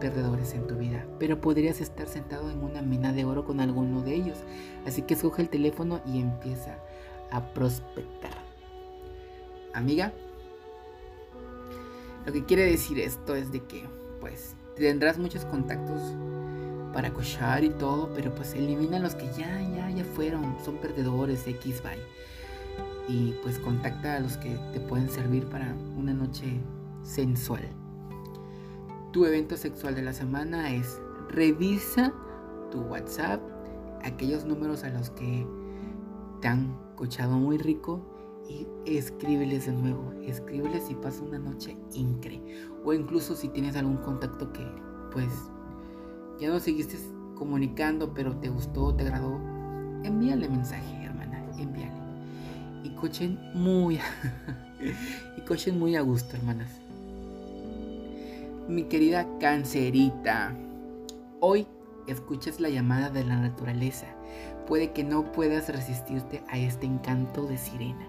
[0.00, 4.02] perdedores en tu vida, pero podrías estar sentado en una mina de oro con alguno
[4.02, 4.38] de ellos.
[4.84, 6.78] Así que escoge el teléfono y empieza
[7.30, 8.32] a prospectar.
[9.72, 10.12] Amiga,
[12.26, 13.84] lo que quiere decir esto es de que,
[14.20, 16.00] pues, tendrás muchos contactos
[16.92, 21.46] para cochar y todo, pero pues elimina los que ya, ya, ya fueron, son perdedores,
[21.46, 21.98] X, bye.
[23.08, 26.60] Y pues contacta a los que te pueden servir para una noche
[27.02, 27.62] sensual.
[29.12, 32.12] Tu evento sexual de la semana es revisa
[32.70, 33.40] tu WhatsApp,
[34.02, 35.46] aquellos números a los que
[36.40, 38.11] te han cochado muy rico
[38.48, 42.68] y escríbeles de nuevo, escríbeles y pasa una noche increíble.
[42.84, 44.66] O incluso si tienes algún contacto que
[45.12, 45.28] pues
[46.40, 46.98] ya no seguiste
[47.36, 49.38] comunicando, pero te gustó, te agradó,
[50.04, 51.92] envíale mensaje, hermana, envíale.
[52.84, 53.98] Y cochen muy
[55.36, 56.70] y cochen muy a gusto, hermanas.
[58.68, 60.56] Mi querida cancerita,
[61.40, 61.66] hoy
[62.06, 64.06] escuches la llamada de la naturaleza.
[64.66, 68.06] Puede que no puedas resistirte a este encanto de sirena.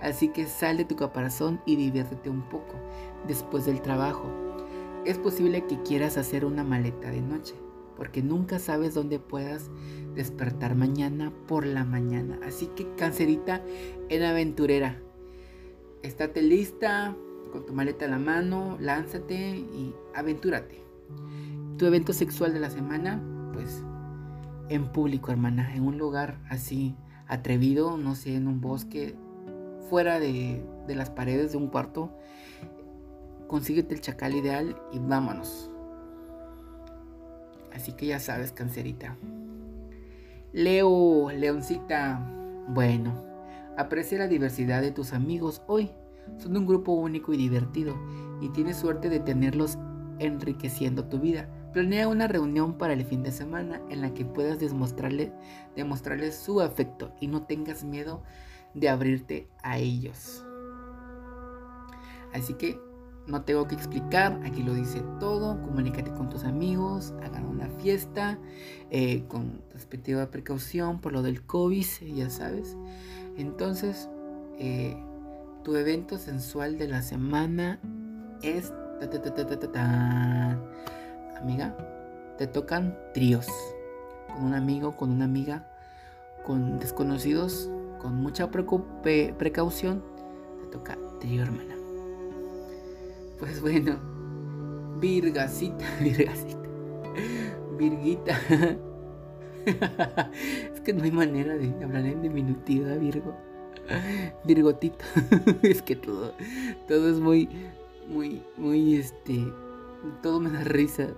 [0.00, 2.74] Así que sal de tu caparazón y diviértete un poco
[3.26, 4.30] después del trabajo.
[5.04, 7.54] Es posible que quieras hacer una maleta de noche
[7.96, 9.70] porque nunca sabes dónde puedas
[10.14, 12.38] despertar mañana por la mañana.
[12.44, 13.62] Así que cancerita
[14.08, 15.00] en aventurera,
[16.02, 17.16] estate lista
[17.52, 20.82] con tu maleta a la mano, lánzate y aventúrate.
[21.78, 23.22] Tu evento sexual de la semana,
[23.52, 23.82] pues
[24.68, 26.96] en público, hermana, en un lugar así
[27.28, 29.16] atrevido, no sé, en un bosque,
[29.88, 32.10] fuera de, las paredes de un cuarto.
[33.48, 35.70] Consíguete el chacal ideal y vámonos.
[37.72, 39.16] Así que ya sabes, cancerita.
[40.52, 42.20] Leo, leoncita.
[42.68, 43.22] Bueno,
[43.76, 45.90] aprecia la diversidad de tus amigos hoy.
[46.38, 47.94] Son un grupo único y divertido
[48.40, 49.78] y tienes suerte de tenerlos
[50.18, 51.48] enriqueciendo tu vida.
[51.76, 55.30] Planea una reunión para el fin de semana en la que puedas demostrarle,
[55.74, 58.22] demostrarles su afecto y no tengas miedo
[58.72, 60.42] de abrirte a ellos.
[62.32, 62.80] Así que
[63.26, 65.60] no tengo que explicar, aquí lo dice todo.
[65.60, 68.38] Comunícate con tus amigos, hagan una fiesta
[68.90, 71.84] eh, con respectiva precaución por lo del COVID,
[72.14, 72.74] ya sabes.
[73.36, 74.08] Entonces,
[74.58, 74.96] eh,
[75.62, 77.80] tu evento sensual de la semana
[78.40, 78.72] es.
[81.40, 81.76] Amiga,
[82.38, 83.46] te tocan tríos.
[84.32, 85.66] Con un amigo, con una amiga,
[86.44, 90.02] con desconocidos, con mucha precaución.
[90.60, 91.74] Te toca trío, hermana.
[93.38, 93.98] Pues bueno,
[94.98, 96.68] Virgacita, Virgacita,
[97.78, 98.38] Virguita.
[100.74, 103.34] es que no hay manera de hablar en diminutiva, Virgo.
[104.44, 105.04] Virgotito.
[105.62, 106.32] es que todo,
[106.88, 107.48] todo es muy,
[108.08, 109.52] muy, muy, este,
[110.22, 111.08] todo me da risa.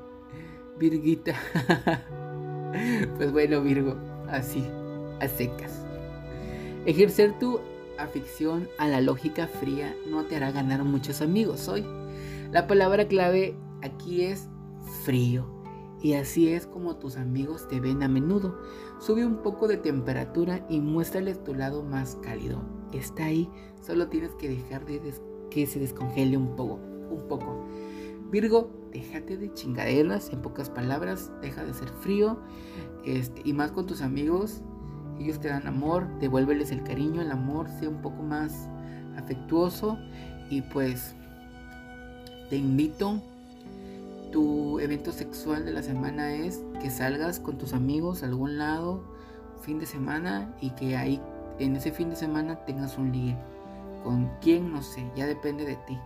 [0.79, 1.35] Virguita.
[3.17, 3.97] pues bueno, Virgo,
[4.29, 4.65] así,
[5.21, 5.85] a secas.
[6.87, 7.61] Ejercer tu
[7.99, 11.85] afición a la lógica fría no te hará ganar muchos amigos hoy.
[12.53, 14.49] La palabra clave aquí es
[15.05, 15.47] frío.
[16.01, 18.57] Y así es como tus amigos te ven a menudo.
[19.01, 22.63] Sube un poco de temperatura y muéstrales tu lado más cálido.
[22.93, 23.51] Está ahí,
[23.83, 25.01] solo tienes que dejar de
[25.51, 26.79] que se descongele un poco,
[27.11, 27.67] un poco.
[28.31, 32.39] Virgo, déjate de chingaderas, en pocas palabras, deja de ser frío.
[33.05, 34.63] Este, y más con tus amigos,
[35.19, 38.69] ellos te dan amor, devuélveles el cariño, el amor, sea un poco más
[39.17, 39.99] afectuoso
[40.51, 41.15] y pues
[42.51, 43.21] te invito.
[44.33, 49.03] Tu evento sexual de la semana es que salgas con tus amigos a algún lado,
[49.63, 51.19] fin de semana, y que ahí
[51.59, 53.37] en ese fin de semana tengas un ligue.
[54.05, 55.99] Con quién, no sé, ya depende de ti.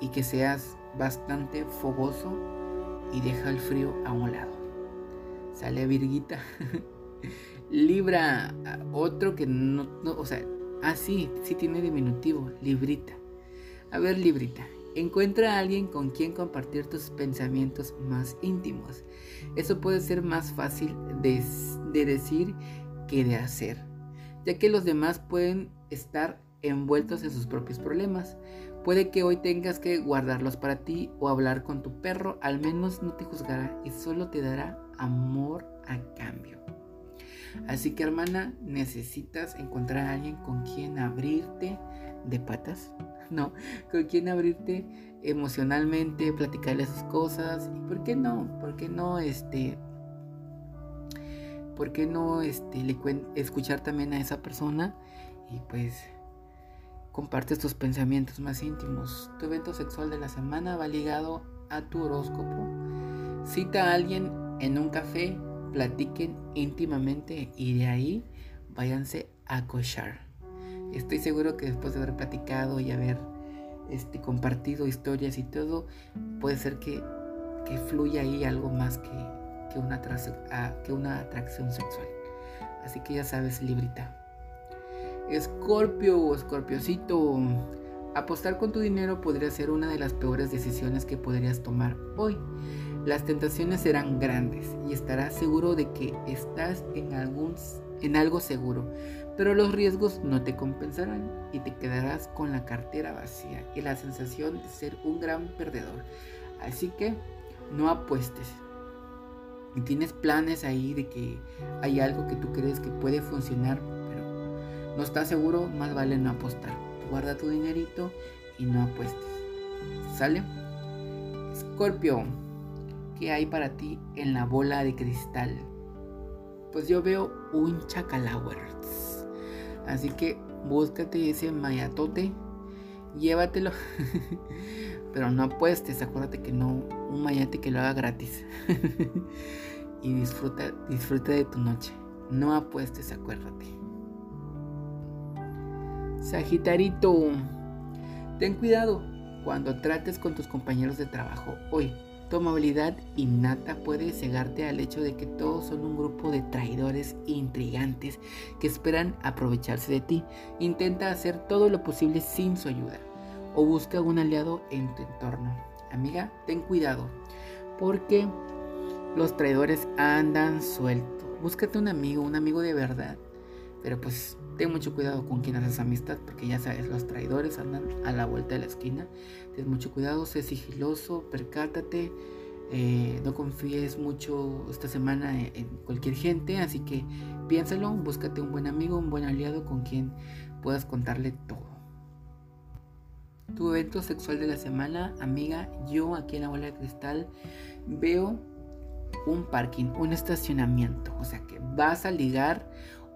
[0.00, 2.32] Y que seas bastante fogoso
[3.12, 4.52] y deja el frío a un lado.
[5.54, 6.38] Sale Virguita.
[7.70, 8.54] Libra,
[8.92, 10.44] otro que no, o sea,
[10.82, 13.12] ah, sí, sí tiene diminutivo, Librita.
[13.90, 14.66] A ver, Librita,
[14.98, 19.04] Encuentra a alguien con quien compartir tus pensamientos más íntimos.
[19.54, 20.92] Eso puede ser más fácil
[21.22, 21.40] de,
[22.04, 22.54] decir
[23.06, 23.84] que de hacer,
[24.44, 28.36] ya que los demás pueden estar envueltos en sus propios problemas.
[28.84, 33.02] Puede que hoy tengas que guardarlos para ti o hablar con tu perro, al menos
[33.02, 36.58] no te juzgará y solo te dará amor a cambio.
[37.66, 41.78] Así que hermana, necesitas encontrar a alguien con quien abrirte,
[42.24, 42.92] de patas,
[43.30, 43.52] ¿no?
[43.90, 44.86] Con quien abrirte
[45.22, 47.70] emocionalmente, platicarle sus cosas.
[47.74, 48.58] ¿Y por qué no?
[48.60, 49.78] ¿Por qué no este
[51.78, 52.96] ¿por qué no este, le
[53.36, 54.96] escuchar también a esa persona
[55.48, 55.94] y pues
[57.18, 59.28] compartes tus pensamientos más íntimos?
[59.40, 62.68] Tu evento sexual de la semana va ligado a tu horóscopo.
[63.44, 64.30] Cita a alguien
[64.60, 65.36] en un café,
[65.72, 68.24] platiquen íntimamente y de ahí
[68.72, 70.20] váyanse a cochar.
[70.92, 73.18] Estoy seguro que después de haber platicado y haber
[73.90, 75.88] este, compartido historias y todo,
[76.40, 77.02] puede ser que,
[77.66, 79.10] que fluya ahí algo más que,
[79.72, 80.00] que una,
[80.84, 82.06] que una atracción sexual.
[82.84, 84.17] Así que ya sabes, librita.
[85.30, 87.38] Escorpio, escorpiocito.
[88.14, 92.38] Apostar con tu dinero podría ser una de las peores decisiones que podrías tomar hoy.
[93.04, 97.54] Las tentaciones serán grandes y estarás seguro de que estás en, algún,
[98.00, 98.90] en algo seguro,
[99.36, 103.96] pero los riesgos no te compensarán y te quedarás con la cartera vacía y la
[103.96, 106.04] sensación de ser un gran perdedor.
[106.60, 107.14] Así que
[107.70, 108.48] no apuestes,
[109.78, 111.38] y tienes planes ahí de que
[111.82, 114.27] hay algo que tú crees que puede funcionar, pero
[114.98, 116.72] no estás seguro, más vale no apostar.
[117.08, 118.10] Guarda tu dinerito
[118.58, 119.22] y no apuestes.
[120.12, 120.42] ¿Sale?
[121.54, 122.24] Scorpio,
[123.16, 125.56] ¿qué hay para ti en la bola de cristal?
[126.72, 129.24] Pues yo veo un chacalowers.
[129.86, 130.36] Así que
[130.68, 132.32] búscate ese mayatote,
[133.16, 133.70] llévatelo.
[135.12, 138.44] Pero no apuestes, acuérdate que no, un mayate que lo haga gratis.
[140.02, 141.92] y disfruta, disfruta de tu noche.
[142.32, 143.77] No apuestes, acuérdate.
[146.20, 147.30] Sagitarito,
[148.38, 149.02] ten cuidado
[149.44, 151.92] cuando trates con tus compañeros de trabajo hoy.
[152.28, 157.16] Tu amabilidad innata puede cegarte al hecho de que todos son un grupo de traidores
[157.26, 158.18] intrigantes
[158.60, 160.24] que esperan aprovecharse de ti.
[160.58, 162.98] Intenta hacer todo lo posible sin su ayuda
[163.54, 165.56] o busca un aliado en tu entorno.
[165.90, 167.08] Amiga, ten cuidado
[167.78, 168.28] porque
[169.16, 171.26] los traidores andan sueltos.
[171.40, 173.16] Búscate un amigo, un amigo de verdad.
[173.82, 177.84] Pero pues ten mucho cuidado con quien haces amistad, porque ya sabes, los traidores andan
[178.04, 179.06] a la vuelta de la esquina.
[179.54, 182.12] Ten mucho cuidado, sé sigiloso, percátate.
[182.70, 187.04] Eh, no confíes mucho esta semana en, cualquier gente, así que
[187.48, 190.12] piénsalo, búscate un buen amigo, un buen aliado con quien
[190.60, 191.78] puedas contarle todo.
[193.56, 197.28] Tu evento sexual de la semana, amiga, yo aquí en la bola de cristal
[197.86, 198.38] veo
[199.26, 201.14] un parking, un estacionamiento.
[201.18, 202.70] O sea que vas a ligar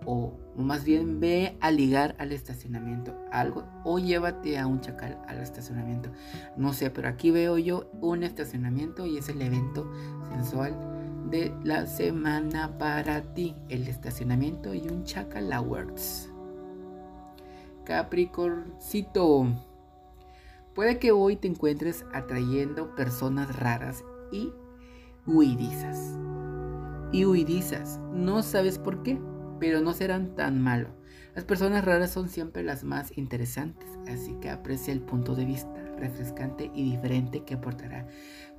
[0.07, 5.39] o, más bien ve a ligar al estacionamiento algo o llévate a un chacal al
[5.39, 6.11] estacionamiento.
[6.57, 9.91] No sé, pero aquí veo yo un estacionamiento y es el evento
[10.31, 10.77] sensual
[11.31, 13.55] de la semana para ti.
[13.69, 16.29] El estacionamiento y un chacal awards.
[17.85, 19.47] Capricorcito.
[20.75, 24.53] Puede que hoy te encuentres atrayendo personas raras y
[25.27, 26.19] huidizas.
[27.13, 29.21] Y huidizas, no sabes por qué,
[29.63, 30.91] pero no serán tan malos.
[31.37, 35.73] Las personas raras son siempre las más interesantes, así que aprecia el punto de vista
[35.99, 38.09] refrescante y diferente que aportará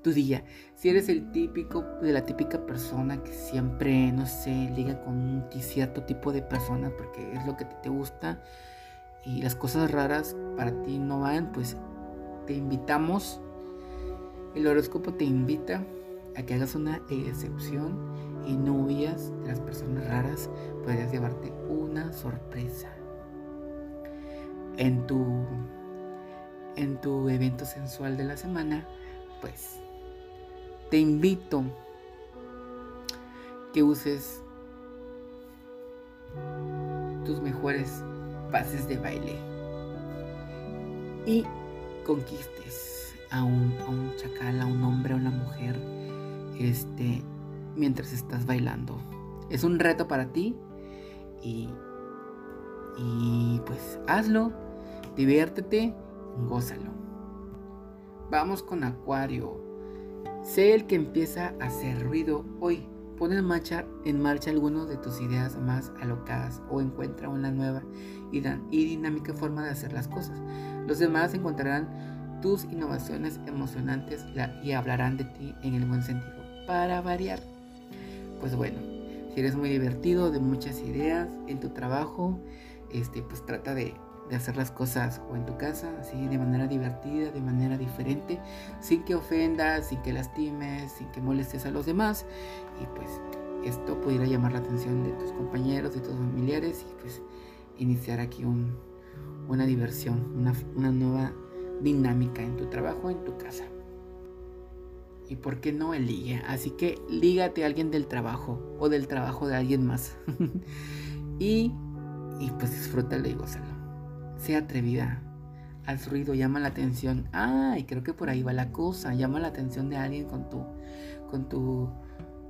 [0.02, 0.46] tu día.
[0.76, 6.04] Si eres el típico de la típica persona que siempre, no sé, liga con cierto
[6.04, 8.42] tipo de personas porque es lo que te gusta
[9.26, 11.76] y las cosas raras para ti no van, pues
[12.48, 13.42] te invitamos,
[14.56, 15.86] el horóscopo te invita
[16.38, 20.50] a que hagas una excepción y no de las personas raras,
[20.84, 22.90] podrías llevarte una sorpresa.
[24.78, 25.26] En tu,
[26.76, 28.88] en tu evento sensual de la semana,
[29.42, 29.80] pues
[30.90, 31.64] te invito
[33.74, 34.42] que uses
[37.26, 38.04] tus mejores
[38.52, 39.36] pases de baile
[41.26, 41.46] y
[42.06, 45.80] conquistes a un, a un chacal, a un hombre, a una mujer
[46.60, 47.22] este,
[47.76, 48.98] mientras estás bailando.
[49.50, 50.56] Es un reto para ti
[51.42, 51.70] y,
[52.98, 54.52] y pues hazlo,
[55.16, 55.94] diviértete,
[56.48, 56.92] gózalo.
[58.30, 59.62] Vamos con Acuario.
[60.44, 62.88] Sé el que empieza a hacer ruido hoy.
[63.18, 67.84] Pon en marcha, en marcha algunas de tus ideas más alocadas o encuentra una nueva
[68.32, 68.40] y,
[68.72, 70.42] y dinámica forma de hacer las cosas.
[70.88, 74.26] Los demás encontrarán tus innovaciones emocionantes
[74.64, 77.53] y hablarán de ti en el buen sentido para variar.
[78.44, 78.82] Pues bueno,
[79.34, 82.42] si eres muy divertido, de muchas ideas en tu trabajo,
[82.92, 83.94] este, pues trata de,
[84.30, 88.42] de hacer las cosas o en tu casa, así de manera divertida, de manera diferente,
[88.82, 92.26] sin que ofendas, sin que lastimes, sin que molestes a los demás.
[92.82, 93.10] Y pues
[93.64, 97.22] esto pudiera llamar la atención de tus compañeros, de tus familiares y pues
[97.78, 98.78] iniciar aquí un,
[99.48, 101.32] una diversión, una, una nueva
[101.80, 103.64] dinámica en tu trabajo, en tu casa.
[105.30, 106.42] Y por qué no el ligue.
[106.48, 110.18] Así que lígate a alguien del trabajo o del trabajo de alguien más.
[111.40, 111.72] y,
[112.40, 113.66] y pues disfrútalo y gózalo.
[114.38, 115.22] Sea atrevida.
[115.86, 117.28] Haz ruido, llama la atención.
[117.32, 119.14] Ay, creo que por ahí va la cosa.
[119.14, 120.64] Llama la atención de alguien con tu,
[121.30, 121.90] con tu,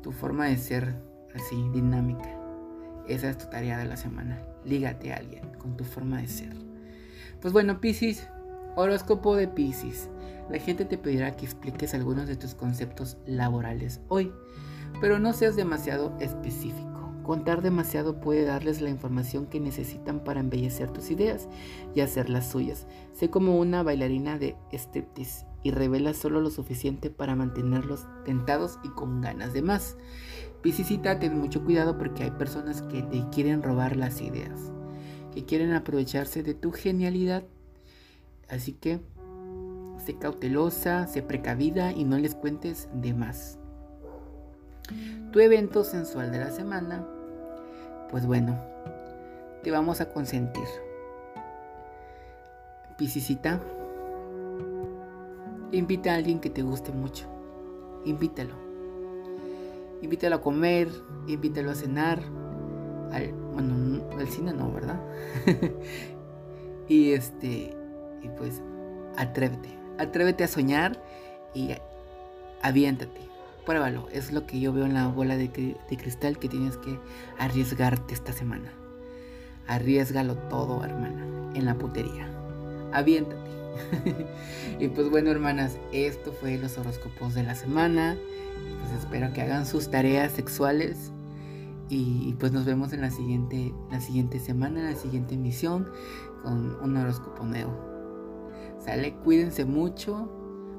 [0.01, 0.95] tu forma de ser
[1.33, 2.29] así, dinámica.
[3.07, 4.41] Esa es tu tarea de la semana.
[4.65, 6.55] Lígate a alguien con tu forma de ser.
[7.41, 8.27] Pues bueno, Piscis,
[8.75, 10.09] horóscopo de Piscis.
[10.49, 14.31] La gente te pedirá que expliques algunos de tus conceptos laborales hoy,
[14.99, 16.93] pero no seas demasiado específico.
[17.23, 21.47] Contar demasiado puede darles la información que necesitan para embellecer tus ideas
[21.95, 22.85] y hacerlas suyas.
[23.13, 28.89] Sé como una bailarina de striptease y revela solo lo suficiente para mantenerlos tentados y
[28.89, 29.95] con ganas de más.
[30.61, 34.73] Piscisita, ten mucho cuidado porque hay personas que te quieren robar las ideas,
[35.33, 37.45] que quieren aprovecharse de tu genialidad.
[38.53, 38.99] Así que
[39.97, 43.57] sé cautelosa, sé precavida y no les cuentes de más.
[45.31, 47.03] Tu evento sensual de la semana,
[48.11, 48.59] pues bueno,
[49.63, 50.67] te vamos a consentir.
[52.95, 53.59] Piscisita,
[55.71, 57.25] invita a alguien que te guste mucho.
[58.05, 58.53] Invítalo.
[60.03, 60.89] Invítalo a comer,
[61.25, 62.21] invítalo a cenar.
[63.11, 65.01] Al, bueno, al cine no, ¿verdad?
[66.87, 67.75] y este,
[68.23, 68.61] y pues
[69.17, 71.01] atrévete atrévete a soñar
[71.53, 71.69] y
[72.61, 73.21] aviéntate.
[73.65, 76.99] Pruébalo, es lo que yo veo en la bola de, cristal que tienes que
[77.39, 78.73] arriesgarte esta semana.
[79.67, 81.25] Arriesgalo todo, hermana,
[81.55, 82.27] en la putería.
[82.91, 83.51] Aviéntate.
[84.79, 88.17] y pues bueno, hermanas, esto fue los horóscopos de la semana.
[88.81, 91.11] Pues espero que hagan sus tareas sexuales.
[91.87, 95.87] Y pues nos vemos en la siguiente, la siguiente semana, en la siguiente emisión,
[96.43, 97.92] con un horóscopo nuevo.
[98.83, 99.13] ¿Sale?
[99.23, 100.29] Cuídense mucho,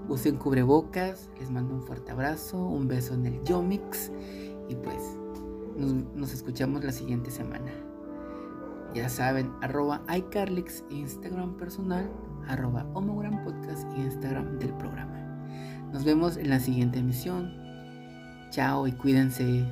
[0.09, 4.12] usen cubrebocas, les mando un fuerte abrazo, un beso en el Yomix
[4.68, 5.16] y pues
[6.14, 7.72] nos, escuchamos la siguiente semana.
[8.94, 12.09] Ya saben, arroba iCarlix Instagram personal,
[12.47, 15.18] arroba Homogram Podcast Instagram del programa.
[15.90, 17.52] Nos vemos en la siguiente emisión.
[18.51, 19.64] Chao y cuídense.